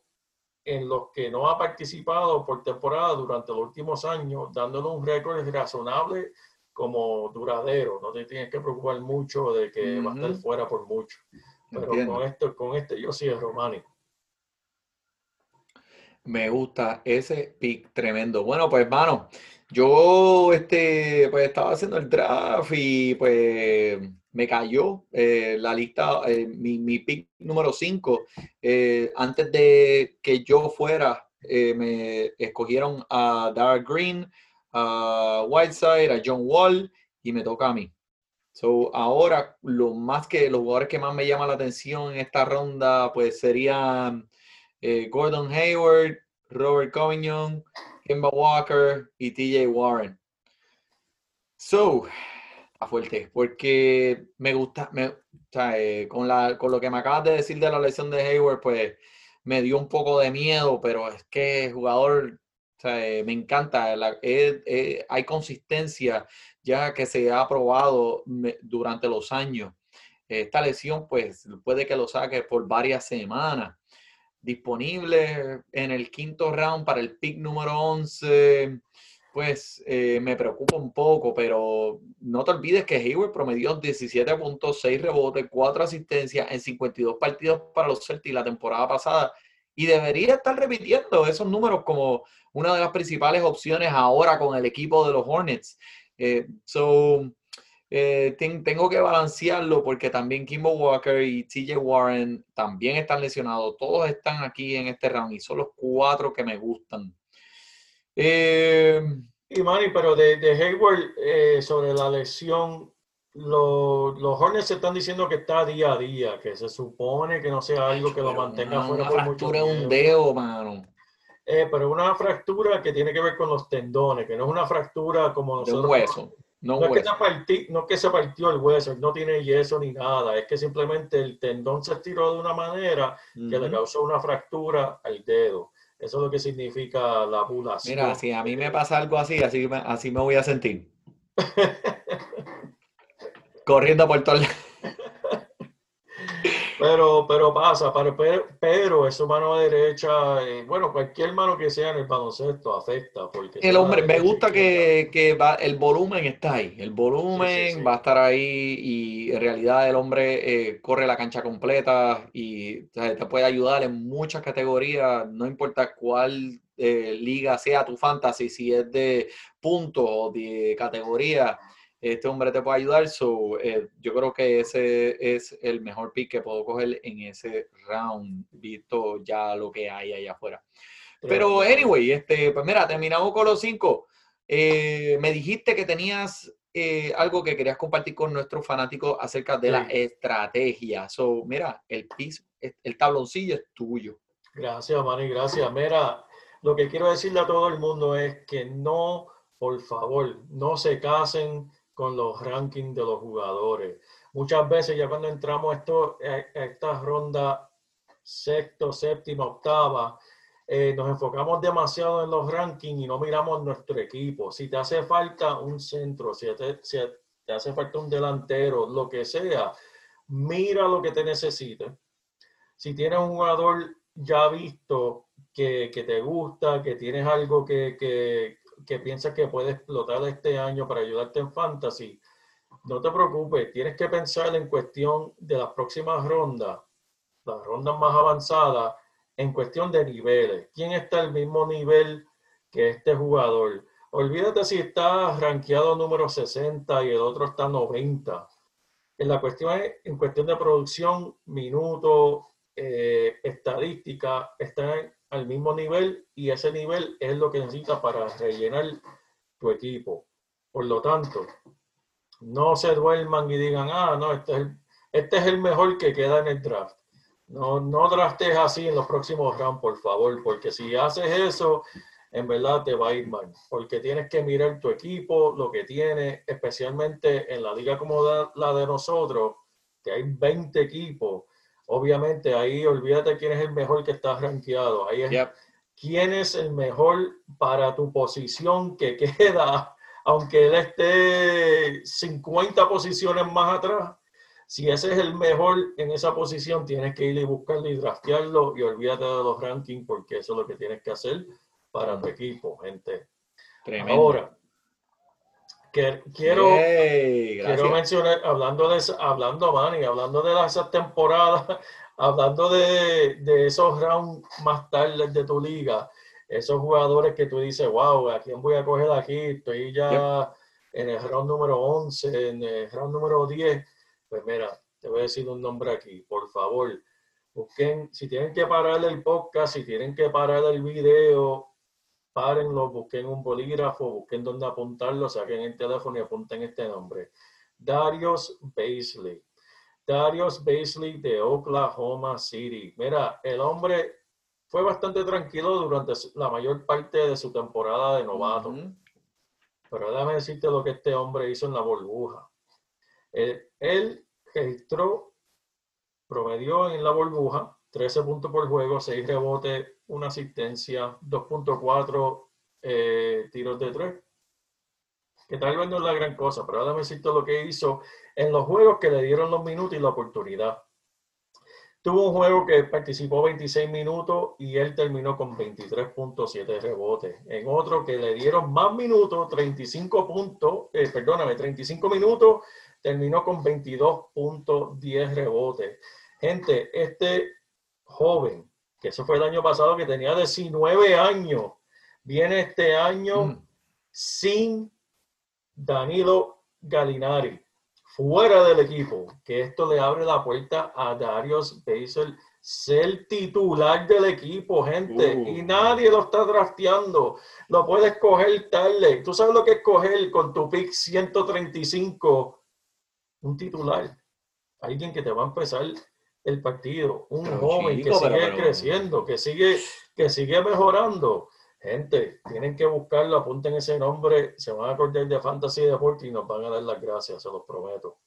en 0.64 0.88
los 0.88 1.10
que 1.12 1.30
no 1.30 1.48
ha 1.48 1.58
participado 1.58 2.44
por 2.46 2.62
temporada 2.62 3.14
durante 3.14 3.52
los 3.52 3.60
últimos 3.62 4.04
años, 4.04 4.52
dándole 4.52 4.88
un 4.88 5.04
récord 5.04 5.46
razonable 5.48 6.32
como 6.72 7.28
duradero. 7.30 7.98
No 8.00 8.12
te 8.12 8.24
tienes 8.24 8.50
que 8.50 8.60
preocupar 8.60 9.00
mucho 9.00 9.52
de 9.52 9.70
que 9.70 10.00
va 10.00 10.12
a 10.12 10.14
estar 10.14 10.34
fuera 10.36 10.68
por 10.68 10.86
mucho. 10.86 11.18
Pero 11.70 11.84
Entiendo. 11.86 12.14
con 12.14 12.22
esto, 12.22 12.56
con 12.56 12.76
este 12.76 13.00
yo 13.00 13.12
sí 13.12 13.28
es 13.28 13.38
Romani. 13.38 13.82
Me 16.24 16.48
gusta 16.48 17.02
ese 17.04 17.56
pick 17.58 17.92
tremendo. 17.92 18.44
Bueno, 18.44 18.68
pues 18.68 18.84
hermano, 18.84 19.28
yo 19.70 20.52
este, 20.52 21.28
pues 21.30 21.48
estaba 21.48 21.72
haciendo 21.72 21.96
el 21.96 22.08
draft 22.08 22.70
y 22.72 23.14
pues 23.16 23.98
me 24.32 24.48
cayó 24.48 25.04
eh, 25.12 25.56
la 25.58 25.74
lista, 25.74 26.22
eh, 26.26 26.46
mi, 26.46 26.78
mi 26.78 27.00
pick 27.00 27.28
número 27.38 27.72
5. 27.72 28.26
antes 29.16 29.52
de 29.52 30.18
que 30.22 30.42
yo 30.42 30.70
fuera, 30.70 31.26
eh, 31.48 31.74
me 31.74 32.32
escogieron 32.38 33.04
a 33.10 33.52
Dark 33.54 33.84
Green, 33.88 34.30
a 34.72 35.44
Whiteside, 35.48 36.12
a 36.12 36.22
John 36.24 36.42
Wall 36.44 36.90
y 37.22 37.32
me 37.32 37.42
toca 37.42 37.68
a 37.68 37.74
mí. 37.74 37.92
So, 38.52 38.94
ahora, 38.94 39.56
lo 39.62 39.94
más 39.94 40.26
que 40.26 40.50
los 40.50 40.60
jugadores 40.60 40.88
que 40.88 40.98
más 40.98 41.14
me 41.14 41.26
llaman 41.26 41.48
la 41.48 41.54
atención 41.54 42.12
en 42.12 42.20
esta 42.20 42.44
ronda, 42.44 43.12
pues 43.12 43.40
serían 43.40 44.28
eh, 44.80 45.08
Gordon 45.10 45.50
Hayward, 45.52 46.18
Robert 46.50 46.92
Covington, 46.92 47.64
Kemba 48.04 48.28
Walker 48.30 49.10
y 49.18 49.30
TJ 49.30 49.68
Warren. 49.68 50.18
So, 51.56 52.06
fuerte, 52.86 53.30
porque 53.32 54.26
me 54.38 54.54
gusta, 54.54 54.90
eh, 55.76 56.06
con, 56.08 56.28
la, 56.28 56.56
con 56.58 56.70
lo 56.70 56.80
que 56.80 56.90
me 56.90 56.98
acabas 56.98 57.24
de 57.24 57.32
decir 57.32 57.58
de 57.58 57.70
la 57.70 57.78
lesión 57.78 58.10
de 58.10 58.22
Hayward, 58.22 58.60
pues 58.60 58.94
me 59.44 59.62
dio 59.62 59.78
un 59.78 59.88
poco 59.88 60.18
de 60.20 60.30
miedo, 60.30 60.80
pero 60.80 61.08
es 61.08 61.24
que 61.24 61.66
el 61.66 61.72
jugador, 61.72 62.40
eh, 62.84 63.22
me 63.24 63.32
encanta, 63.32 63.94
eh, 64.22 65.06
hay 65.08 65.24
consistencia 65.24 66.26
ya 66.62 66.94
que 66.94 67.06
se 67.06 67.30
ha 67.30 67.46
probado 67.48 68.24
durante 68.62 69.08
los 69.08 69.32
años. 69.32 69.72
Esta 70.28 70.62
lesión, 70.62 71.06
pues, 71.08 71.46
puede 71.64 71.86
que 71.86 71.96
lo 71.96 72.08
saque 72.08 72.42
por 72.42 72.66
varias 72.66 73.06
semanas. 73.06 73.76
Disponible 74.40 75.62
en 75.72 75.90
el 75.90 76.10
quinto 76.10 76.50
round 76.52 76.84
para 76.84 77.00
el 77.00 77.18
pick 77.18 77.38
número 77.38 77.78
11, 77.78 78.80
pues 79.32 79.82
eh, 79.86 80.18
me 80.20 80.36
preocupa 80.36 80.76
un 80.76 80.92
poco, 80.92 81.32
pero 81.34 82.00
no 82.20 82.44
te 82.44 82.50
olvides 82.50 82.84
que 82.84 82.96
Hayward 82.96 83.32
promedió 83.32 83.80
17.6 83.80 85.00
rebotes, 85.00 85.46
4 85.50 85.84
asistencias 85.84 86.46
en 86.50 86.60
52 86.60 87.16
partidos 87.18 87.62
para 87.74 87.88
los 87.88 88.04
Celtics 88.06 88.34
la 88.34 88.44
temporada 88.44 88.86
pasada 88.88 89.32
y 89.74 89.86
debería 89.86 90.34
estar 90.34 90.54
repitiendo 90.58 91.26
esos 91.26 91.46
números 91.46 91.82
como 91.84 92.24
una 92.52 92.74
de 92.74 92.80
las 92.80 92.90
principales 92.90 93.42
opciones 93.42 93.88
ahora 93.90 94.38
con 94.38 94.56
el 94.56 94.66
equipo 94.66 95.06
de 95.06 95.12
los 95.14 95.24
Hornets. 95.26 95.78
Eh, 96.18 96.46
so, 96.64 97.32
eh, 97.88 98.34
ten- 98.38 98.62
tengo 98.62 98.88
que 98.88 99.00
balancearlo 99.00 99.82
porque 99.82 100.10
también 100.10 100.44
Kimbo 100.46 100.72
Walker 100.74 101.22
y 101.22 101.44
TJ 101.44 101.76
Warren 101.78 102.44
también 102.54 102.96
están 102.96 103.20
lesionados. 103.20 103.76
Todos 103.78 104.08
están 104.08 104.44
aquí 104.44 104.76
en 104.76 104.88
este 104.88 105.08
round 105.08 105.32
y 105.32 105.40
son 105.40 105.58
los 105.58 105.68
cuatro 105.74 106.32
que 106.32 106.44
me 106.44 106.56
gustan. 106.58 107.14
Eh, 108.16 109.02
Y 109.48 109.62
Manny, 109.62 109.90
pero 109.90 110.14
de, 110.16 110.36
de 110.36 110.50
Hayward 110.52 110.98
eh, 111.18 111.60
sobre 111.60 111.92
la 111.92 112.08
lesión, 112.08 112.90
lo- 113.34 114.12
los 114.12 114.40
Hornets 114.40 114.70
están 114.70 114.94
diciendo 114.94 115.28
que 115.28 115.36
está 115.36 115.64
día 115.66 115.92
a 115.92 115.98
día, 115.98 116.40
que 116.40 116.56
se 116.56 116.68
supone 116.70 117.40
que 117.40 117.50
no 117.50 117.60
sea 117.60 117.88
algo 117.90 118.14
que 118.14 118.22
lo 118.22 118.32
mantenga 118.34 118.78
una, 118.78 118.88
fuera 118.88 119.02
una 119.04 119.10
por 119.10 119.22
mucho 119.24 119.48
fractura 119.48 119.58
en 119.58 119.64
un 119.64 119.88
tiempo. 119.88 119.88
dedo, 119.94 120.34
mano. 120.34 120.86
Eh, 121.44 121.68
pero 121.70 121.90
una 121.90 122.14
fractura 122.14 122.80
que 122.80 122.92
tiene 122.92 123.12
que 123.12 123.20
ver 123.20 123.36
con 123.36 123.48
los 123.50 123.68
tendones, 123.68 124.26
que 124.26 124.36
no 124.36 124.44
es 124.44 124.50
una 124.50 124.66
fractura 124.66 125.34
como 125.34 125.64
De 125.64 125.72
un 125.72 125.82
nosotros. 125.82 125.90
hueso. 125.90 126.32
No 126.62 126.78
No 126.78 126.86
es, 126.94 127.02
que 127.02 127.08
partí- 127.18 127.66
no 127.70 127.80
es 127.80 127.86
que 127.88 127.96
se 127.98 128.08
partió 128.08 128.50
el 128.50 128.58
hueso, 128.58 128.94
no 128.94 129.12
tiene 129.12 129.42
yeso 129.42 129.80
ni 129.80 129.90
nada, 129.92 130.36
es 130.38 130.46
que 130.46 130.56
simplemente 130.56 131.18
el 131.18 131.38
tendón 131.40 131.82
se 131.82 131.94
estiró 131.94 132.32
de 132.34 132.38
una 132.40 132.54
manera 132.54 133.18
que 133.34 133.58
le 133.58 133.68
causó 133.70 134.02
una 134.02 134.20
fractura 134.20 135.00
al 135.02 135.24
dedo. 135.24 135.72
Eso 136.02 136.16
es 136.16 136.22
lo 136.24 136.30
que 136.32 136.40
significa 136.40 137.24
la 137.26 137.42
abulación. 137.42 137.94
Mira, 137.94 138.12
si 138.16 138.32
a 138.32 138.42
mí 138.42 138.56
me 138.56 138.72
pasa 138.72 138.98
algo 138.98 139.18
así, 139.18 139.40
así 139.40 139.68
me, 139.68 139.76
así 139.76 140.10
me 140.10 140.20
voy 140.20 140.34
a 140.34 140.42
sentir. 140.42 140.90
Corriendo 143.64 144.08
por 144.08 144.24
todo 144.24 144.34
el... 144.34 144.46
Pero, 146.82 147.26
pero 147.28 147.54
pasa, 147.54 147.92
pero, 147.92 148.46
pero, 148.58 149.06
eso 149.06 149.26
mano 149.26 149.56
derecha, 149.56 150.42
eh, 150.42 150.64
bueno, 150.66 150.92
cualquier 150.92 151.32
mano 151.32 151.56
que 151.56 151.70
sea 151.70 151.90
en 151.90 151.98
el 151.98 152.06
baloncesto 152.06 152.76
afecta. 152.76 153.30
Porque 153.30 153.60
El 153.62 153.76
hombre, 153.76 154.02
me 154.02 154.18
gusta 154.18 154.50
que, 154.50 155.08
que 155.12 155.34
va, 155.34 155.54
el 155.54 155.76
volumen 155.76 156.24
está 156.26 156.54
ahí. 156.54 156.74
El 156.78 156.90
volumen 156.90 157.76
sí. 157.76 157.82
va 157.82 157.94
a 157.94 157.96
estar 157.96 158.18
ahí 158.18 158.76
y 158.78 159.32
en 159.32 159.40
realidad 159.40 159.88
el 159.88 159.96
hombre 159.96 160.68
eh, 160.68 160.80
corre 160.80 161.06
la 161.06 161.16
cancha 161.16 161.42
completa 161.42 162.28
y 162.32 162.82
o 162.82 162.88
sea, 162.94 163.16
te 163.16 163.26
puede 163.26 163.44
ayudar 163.44 163.82
en 163.82 164.06
muchas 164.08 164.42
categorías, 164.42 165.26
no 165.28 165.46
importa 165.46 165.94
cuál 165.94 166.60
eh, 166.76 167.16
liga 167.20 167.56
sea 167.58 167.84
tu 167.84 167.96
fantasy, 167.96 168.48
si 168.48 168.72
es 168.72 168.90
de 168.90 169.28
puntos 169.60 170.04
o 170.06 170.32
de 170.32 170.74
categoría, 170.76 171.58
este 172.02 172.26
hombre 172.26 172.50
te 172.50 172.60
puede 172.60 172.78
ayudar. 172.78 173.08
So, 173.08 173.58
eh, 173.60 173.88
yo 174.00 174.12
creo 174.12 174.32
que 174.32 174.60
ese 174.60 175.16
es 175.36 175.56
el 175.62 175.80
mejor 175.80 176.12
pick 176.12 176.32
que 176.32 176.42
puedo 176.42 176.64
coger 176.64 177.00
en 177.04 177.20
ese 177.20 177.68
round, 177.86 178.44
visto 178.50 179.22
ya 179.22 179.54
lo 179.54 179.70
que 179.70 179.88
hay 179.88 180.12
allá 180.12 180.32
afuera. 180.32 180.62
Pero, 181.20 181.60
anyway, 181.60 182.10
este, 182.10 182.50
pues 182.50 182.66
mira, 182.66 182.86
terminamos 182.88 183.32
con 183.32 183.46
los 183.46 183.60
cinco. 183.60 184.08
Eh, 184.48 185.16
me 185.20 185.30
dijiste 185.30 185.76
que 185.76 185.84
tenías 185.84 186.52
eh, 186.74 187.12
algo 187.16 187.44
que 187.44 187.56
querías 187.56 187.76
compartir 187.76 188.16
con 188.16 188.32
nuestros 188.32 188.66
fanáticos 188.66 189.16
acerca 189.20 189.56
de 189.56 189.70
la 189.70 189.82
estrategia. 189.82 191.08
So, 191.08 191.44
mira, 191.46 191.80
el 191.88 192.08
piso, 192.08 192.42
el 192.60 192.98
tabloncillo 192.98 193.54
es 193.54 193.64
tuyo. 193.72 194.18
Gracias, 194.52 195.02
Manny, 195.04 195.28
gracias. 195.28 195.72
Mira, 195.72 196.24
lo 196.62 196.74
que 196.74 196.88
quiero 196.88 197.10
decirle 197.10 197.38
a 197.38 197.46
todo 197.46 197.68
el 197.68 197.78
mundo 197.78 198.16
es 198.16 198.44
que 198.46 198.64
no, 198.64 199.28
por 199.56 199.80
favor, 199.80 200.44
no 200.50 200.76
se 200.76 200.98
casen 200.98 201.70
con 201.94 202.16
los 202.16 202.40
rankings 202.42 202.94
de 202.94 203.02
los 203.02 203.20
jugadores. 203.20 203.98
Muchas 204.32 204.68
veces 204.68 204.96
ya 204.96 205.08
cuando 205.08 205.28
entramos 205.28 205.76
esto, 205.76 206.18
a- 206.22 206.60
esta 206.60 207.00
ronda 207.00 207.70
sexto, 208.22 208.92
séptima, 208.92 209.46
octava, 209.46 210.18
eh, 210.66 210.94
nos 210.96 211.08
enfocamos 211.10 211.60
demasiado 211.60 212.24
en 212.24 212.30
los 212.30 212.50
rankings 212.50 213.02
y 213.02 213.06
no 213.06 213.18
miramos 213.18 213.62
nuestro 213.62 213.98
equipo. 213.98 214.50
Si 214.52 214.68
te 214.68 214.76
hace 214.76 215.02
falta 215.02 215.58
un 215.58 215.78
centro, 215.80 216.32
si 216.34 216.46
te, 216.54 216.78
si 216.82 216.98
te 217.44 217.52
hace 217.52 217.72
falta 217.72 217.98
un 217.98 218.08
delantero, 218.08 218.86
lo 218.86 219.08
que 219.08 219.24
sea, 219.24 219.72
mira 220.28 220.86
lo 220.88 221.02
que 221.02 221.10
te 221.12 221.24
necesite. 221.24 221.92
Si 222.76 222.94
tienes 222.94 223.18
un 223.18 223.28
jugador 223.30 223.96
ya 224.14 224.48
visto 224.48 225.28
que, 225.52 225.90
que 225.92 226.04
te 226.04 226.20
gusta, 226.20 226.82
que 226.82 226.96
tienes 226.96 227.26
algo 227.26 227.64
que, 227.64 227.96
que, 227.98 228.58
que 228.86 228.98
piensas 228.98 229.34
que 229.34 229.48
puede 229.48 229.72
explotar 229.72 230.22
este 230.28 230.58
año 230.58 230.86
para 230.86 231.00
ayudarte 231.00 231.40
en 231.40 231.52
fantasy, 231.52 232.20
no 232.84 233.00
te 233.00 233.10
preocupes, 233.10 233.72
tienes 233.72 233.96
que 233.96 234.08
pensar 234.08 234.54
en 234.56 234.68
cuestión 234.68 235.32
de 235.38 235.58
las 235.58 235.72
próximas 235.72 236.24
rondas, 236.24 236.80
las 237.44 237.64
rondas 237.64 237.98
más 237.98 238.14
avanzadas, 238.14 238.94
en 239.36 239.52
cuestión 239.52 239.90
de 239.90 240.04
niveles. 240.04 240.68
¿Quién 240.74 240.92
está 240.92 241.20
al 241.20 241.32
mismo 241.32 241.66
nivel 241.66 242.26
que 242.70 242.90
este 242.90 243.14
jugador? 243.14 243.84
Olvídate 244.10 244.64
si 244.64 244.78
está 244.78 245.36
rankeado 245.38 245.96
número 245.96 246.28
60 246.28 247.04
y 247.04 247.10
el 247.10 247.20
otro 247.20 247.46
está 247.46 247.68
90. 247.68 248.48
En 249.18 249.28
la 249.28 249.40
cuestión, 249.40 249.80
en 250.04 250.18
cuestión 250.18 250.46
de 250.46 250.56
producción, 250.56 251.36
minutos, 251.46 252.44
eh, 252.74 253.36
estadística, 253.42 254.54
están 254.58 255.12
al 255.32 255.46
mismo 255.46 255.74
nivel 255.74 256.26
y 256.34 256.50
ese 256.50 256.70
nivel 256.70 257.16
es 257.18 257.36
lo 257.38 257.50
que 257.50 257.58
necesitas 257.58 258.00
para 258.00 258.28
rellenar 258.36 258.84
tu 259.58 259.70
equipo. 259.70 260.26
Por 260.70 260.84
lo 260.84 261.00
tanto, 261.00 261.46
no 262.40 262.76
se 262.76 262.94
duerman 262.94 263.50
y 263.50 263.56
digan, 263.56 263.88
ah, 263.90 264.16
no, 264.20 264.32
este 264.32 264.52
es 264.52 264.58
el, 264.58 264.78
este 265.10 265.36
es 265.38 265.46
el 265.46 265.58
mejor 265.58 265.96
que 265.96 266.12
queda 266.12 266.40
en 266.40 266.48
el 266.48 266.62
draft. 266.62 266.96
No, 267.46 267.80
no 267.80 268.08
draftes 268.10 268.56
así 268.58 268.88
en 268.88 268.94
los 268.94 269.06
próximos 269.06 269.58
rounds, 269.58 269.80
por 269.80 269.96
favor, 270.00 270.42
porque 270.42 270.70
si 270.70 270.94
haces 270.94 271.26
eso, 271.26 271.82
en 272.30 272.46
verdad 272.46 272.82
te 272.84 272.94
va 272.94 273.08
a 273.08 273.14
ir 273.14 273.26
mal, 273.26 273.50
porque 273.70 274.00
tienes 274.00 274.28
que 274.28 274.42
mirar 274.42 274.80
tu 274.80 274.90
equipo, 274.90 275.54
lo 275.56 275.70
que 275.70 275.84
tiene, 275.84 276.44
especialmente 276.46 277.52
en 277.52 277.62
la 277.62 277.74
liga 277.74 277.96
como 277.96 278.22
la 278.54 278.74
de 278.74 278.86
nosotros, 278.86 279.54
que 280.02 280.12
hay 280.12 280.24
20 280.24 280.78
equipos. 280.78 281.44
Obviamente 281.86 282.54
ahí 282.54 282.86
olvídate 282.86 283.36
quién 283.36 283.52
es 283.52 283.60
el 283.60 283.72
mejor 283.72 284.04
que 284.04 284.12
está 284.12 284.38
rankeado. 284.38 285.08
Ahí 285.08 285.22
es 285.22 285.30
Yep. 285.30 285.52
quién 286.00 286.32
es 286.32 286.54
el 286.54 286.72
mejor 286.72 287.18
para 287.58 287.94
tu 287.94 288.12
posición 288.12 288.96
que 288.96 289.16
queda, 289.16 289.94
aunque 290.24 290.66
él 290.66 290.74
esté 290.74 292.04
50 292.04 292.88
posiciones 292.88 293.50
más 293.52 293.78
atrás. 293.78 294.16
Si 294.66 294.88
ese 294.88 295.12
es 295.12 295.18
el 295.18 295.34
mejor 295.34 295.76
en 295.98 296.12
esa 296.12 296.34
posición, 296.34 296.86
tienes 296.86 297.14
que 297.14 297.24
ir 297.26 297.36
y 297.36 297.44
buscarlo 297.44 297.88
y 297.88 297.96
draftearlo 297.96 298.74
y 298.76 298.82
olvídate 298.82 299.24
de 299.24 299.30
los 299.44 299.60
rankings 299.60 300.06
porque 300.06 300.38
eso 300.38 300.54
es 300.54 300.58
lo 300.60 300.66
que 300.66 300.76
tienes 300.76 301.02
que 301.02 301.10
hacer 301.10 301.46
para 301.90 302.18
tu 302.18 302.28
equipo, 302.28 302.78
gente. 302.78 303.28
Tremendo. 303.84 304.12
Ahora, 304.14 304.51
que- 305.92 306.22
quiero, 306.34 306.64
quiero 307.64 307.90
mencionar, 307.92 308.40
hablando 308.44 308.88
de 308.88 309.00
hablando, 309.18 309.72
Manny, 309.72 310.04
hablando 310.04 310.42
de 310.42 310.54
las- 310.54 310.72
esas 310.76 310.90
temporadas, 310.90 311.66
hablando 312.16 312.68
de, 312.70 313.34
de 313.36 313.66
esos 313.66 314.00
rounds 314.00 314.46
más 314.64 314.88
tarde 314.90 315.28
de 315.28 315.44
tu 315.44 315.60
liga, 315.60 316.10
esos 316.48 316.80
jugadores 316.80 317.34
que 317.34 317.46
tú 317.46 317.60
dices, 317.60 317.88
wow, 317.88 318.28
¿a 318.30 318.40
quién 318.40 318.60
voy 318.60 318.74
a 318.74 318.84
coger 318.84 319.10
aquí? 319.12 319.36
Estoy 319.38 319.92
ya 319.92 320.52
en 320.92 321.08
el 321.08 321.22
round 321.22 321.48
número 321.48 321.80
11, 321.80 322.48
en 322.50 322.62
el 322.62 322.90
round 322.90 323.12
número 323.14 323.46
10. 323.46 323.84
Pues 324.28 324.44
mira, 324.44 324.68
te 325.00 325.08
voy 325.08 325.20
a 325.20 325.22
decir 325.22 325.48
un 325.48 325.60
nombre 325.62 325.92
aquí, 325.92 326.20
por 326.28 326.48
favor. 326.50 326.90
Busquen, 327.54 328.08
si 328.12 328.28
tienen 328.28 328.52
que 328.54 328.66
parar 328.66 329.02
el 329.04 329.22
podcast, 329.22 329.74
si 329.74 329.84
tienen 329.84 330.14
que 330.14 330.30
parar 330.30 330.64
el 330.64 330.82
video, 330.82 331.71
párenlo, 332.32 332.90
busquen 332.90 333.26
un 333.26 333.42
bolígrafo, 333.42 334.10
busquen 334.10 334.42
dónde 334.42 334.66
apuntarlo, 334.66 335.28
saquen 335.28 335.60
el 335.60 335.76
teléfono 335.76 336.18
y 336.18 336.22
apunten 336.22 336.62
este 336.62 336.88
nombre. 336.88 337.30
Darius 337.78 338.58
Baisley. 338.60 339.42
Darius 340.06 340.62
Baisley 340.64 341.20
de 341.20 341.40
Oklahoma 341.40 342.38
City. 342.38 342.94
Mira, 342.96 343.40
el 343.42 343.60
hombre 343.60 344.22
fue 344.66 344.82
bastante 344.82 345.24
tranquilo 345.24 345.76
durante 345.80 346.12
la 346.34 346.48
mayor 346.48 346.84
parte 346.86 347.18
de 347.18 347.36
su 347.36 347.52
temporada 347.52 348.16
de 348.16 348.24
novato. 348.24 348.70
Ujú. 348.70 348.94
Pero 349.90 350.10
déjame 350.10 350.34
decirte 350.34 350.68
lo 350.68 350.82
que 350.82 350.90
este 350.90 351.14
hombre 351.14 351.50
hizo 351.50 351.66
en 351.66 351.74
la 351.74 351.82
burbuja. 351.82 352.48
Él, 353.30 353.68
él 353.78 354.26
registró, 354.54 355.34
promedió 356.26 356.90
en 356.90 357.04
la 357.04 357.10
burbuja 357.10 357.76
13 357.90 358.22
puntos 358.22 358.50
por 358.50 358.68
juego, 358.68 359.00
6 359.00 359.26
rebotes, 359.26 359.91
una 360.08 360.28
asistencia, 360.28 361.16
2.4 361.20 362.48
eh, 362.82 363.48
tiros 363.50 363.78
de 363.78 363.90
3. 363.90 364.14
Que 365.48 365.58
tal 365.58 365.76
vez 365.76 365.88
no 365.88 365.96
es 365.96 366.02
la 366.02 366.14
gran 366.14 366.36
cosa, 366.36 366.66
pero 366.66 366.80
déjame 366.80 367.00
decirte 367.00 367.28
lo 367.28 367.44
que 367.44 367.66
hizo 367.66 368.00
en 368.36 368.52
los 368.52 368.64
juegos 368.64 368.98
que 369.00 369.10
le 369.10 369.22
dieron 369.22 369.50
los 369.50 369.62
minutos 369.64 369.98
y 369.98 370.00
la 370.00 370.08
oportunidad. 370.08 370.82
Tuvo 372.02 372.30
un 372.30 372.36
juego 372.36 372.66
que 372.66 372.82
participó 372.84 373.42
26 373.42 373.88
minutos 373.88 374.54
y 374.58 374.76
él 374.76 374.94
terminó 374.96 375.36
con 375.36 375.56
23.7 375.56 376.80
rebotes. 376.80 377.36
En 377.46 377.68
otro 377.68 378.04
que 378.04 378.16
le 378.16 378.34
dieron 378.34 378.72
más 378.72 378.92
minutos, 378.94 379.48
35 379.48 380.26
puntos, 380.26 380.86
eh, 380.94 381.08
perdóname, 381.12 381.54
35 381.54 382.10
minutos, 382.10 382.62
terminó 383.00 383.44
con 383.44 383.62
22.10 383.62 385.34
rebotes. 385.34 385.98
Gente, 386.40 386.90
este 386.92 387.52
joven, 388.02 388.68
que 389.02 389.08
eso 389.08 389.26
fue 389.26 389.36
el 389.36 389.42
año 389.42 389.62
pasado, 389.62 389.96
que 389.96 390.06
tenía 390.06 390.34
19 390.34 391.14
años, 391.16 391.72
viene 392.22 392.60
este 392.60 392.96
año 392.96 393.44
Mm. 393.46 393.66
sin 394.10 394.92
Danilo 395.74 396.62
Galinari 396.80 397.60
fuera 398.14 398.62
del 398.64 398.80
equipo, 398.80 399.26
que 399.44 399.62
esto 399.62 399.90
le 399.92 399.98
abre 399.98 400.24
la 400.24 400.44
puerta 400.44 400.92
a 400.94 401.14
Darius 401.14 401.82
Basel 401.84 402.36
ser 402.60 403.26
titular 403.26 404.06
del 404.06 404.26
equipo, 404.26 404.84
gente, 404.84 405.34
Uh. 405.36 405.48
y 405.48 405.62
nadie 405.62 406.10
lo 406.10 406.20
está 406.24 406.44
drafteando. 406.44 407.38
Lo 407.68 407.84
puedes 407.86 408.18
coger 408.18 408.68
tarde. 408.70 409.22
¿Tú 409.24 409.32
sabes 409.34 409.52
lo 409.54 409.64
que 409.64 409.72
es 409.72 409.82
coger 409.82 410.30
con 410.30 410.52
tu 410.52 410.68
pick 410.68 410.92
135 410.92 412.62
un 413.40 413.56
titular? 413.56 414.16
Alguien 414.80 415.12
que 415.12 415.22
te 415.22 415.32
va 415.32 415.42
a 415.42 415.46
empezar 415.46 415.86
el 416.44 416.60
partido, 416.60 417.26
un 417.30 417.44
Pero, 417.44 417.58
joven 417.58 417.96
que 417.98 418.02
chico, 418.04 418.18
pero- 418.22 418.34
sigue 418.34 418.46
pero- 418.46 418.56
creciendo, 418.62 419.24
que 419.24 419.38
sigue, 419.38 419.76
que 420.16 420.28
sigue 420.28 420.62
mejorando. 420.62 421.48
Gente, 421.80 422.40
tienen 422.48 422.76
que 422.76 422.86
buscarlo, 422.86 423.36
apunten 423.38 423.74
ese 423.74 423.98
nombre, 423.98 424.54
se 424.56 424.70
van 424.72 424.90
a 424.90 424.92
acordar 424.92 425.26
de 425.26 425.40
Fantasy 425.40 425.82
Deporte 425.82 426.26
y 426.26 426.30
nos 426.30 426.46
van 426.46 426.64
a 426.64 426.70
dar 426.70 426.82
las 426.82 427.00
gracias, 427.00 427.42
se 427.42 427.48
los 427.50 427.62
prometo. 427.66 428.18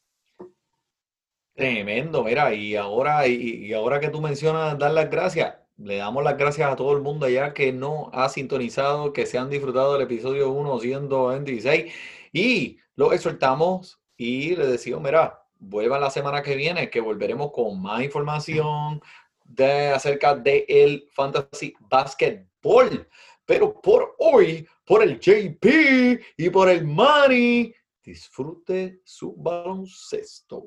Tremendo, 1.53 2.21
mira, 2.23 2.53
y 2.53 2.75
ahora, 2.75 3.27
y, 3.27 3.65
y 3.67 3.73
ahora 3.73 4.01
que 4.01 4.09
tú 4.09 4.19
mencionas 4.19 4.77
dar 4.77 4.91
las 4.91 5.09
gracias, 5.09 5.55
le 5.77 5.95
damos 5.97 6.21
las 6.23 6.37
gracias 6.37 6.69
a 6.69 6.75
todo 6.75 6.91
el 6.91 7.01
mundo 7.01 7.27
allá 7.27 7.53
que 7.53 7.71
no 7.71 8.09
ha 8.13 8.27
sintonizado, 8.27 9.13
que 9.13 9.25
se 9.25 9.37
han 9.37 9.49
disfrutado 9.49 9.93
del 9.93 10.01
episodio 10.01 10.51
126 10.81 11.93
y 12.33 12.77
los 12.95 13.13
exhortamos 13.13 14.01
y 14.17 14.55
les 14.57 14.67
decimos, 14.67 15.01
mira, 15.01 15.44
vuelvan 15.67 16.01
la 16.01 16.09
semana 16.09 16.41
que 16.41 16.55
viene 16.55 16.89
que 16.89 17.01
volveremos 17.01 17.51
con 17.51 17.81
más 17.81 18.03
información 18.03 19.01
de, 19.43 19.89
acerca 19.89 20.35
del 20.35 20.65
el 20.67 21.09
Fantasy 21.11 21.73
Basketball. 21.79 23.07
Pero 23.45 23.79
por 23.81 24.15
hoy, 24.19 24.67
por 24.85 25.03
el 25.03 25.19
JP 25.19 25.65
y 26.37 26.49
por 26.49 26.69
el 26.69 26.85
Manny, 26.85 27.73
disfrute 28.03 29.01
su 29.03 29.35
baloncesto. 29.35 30.65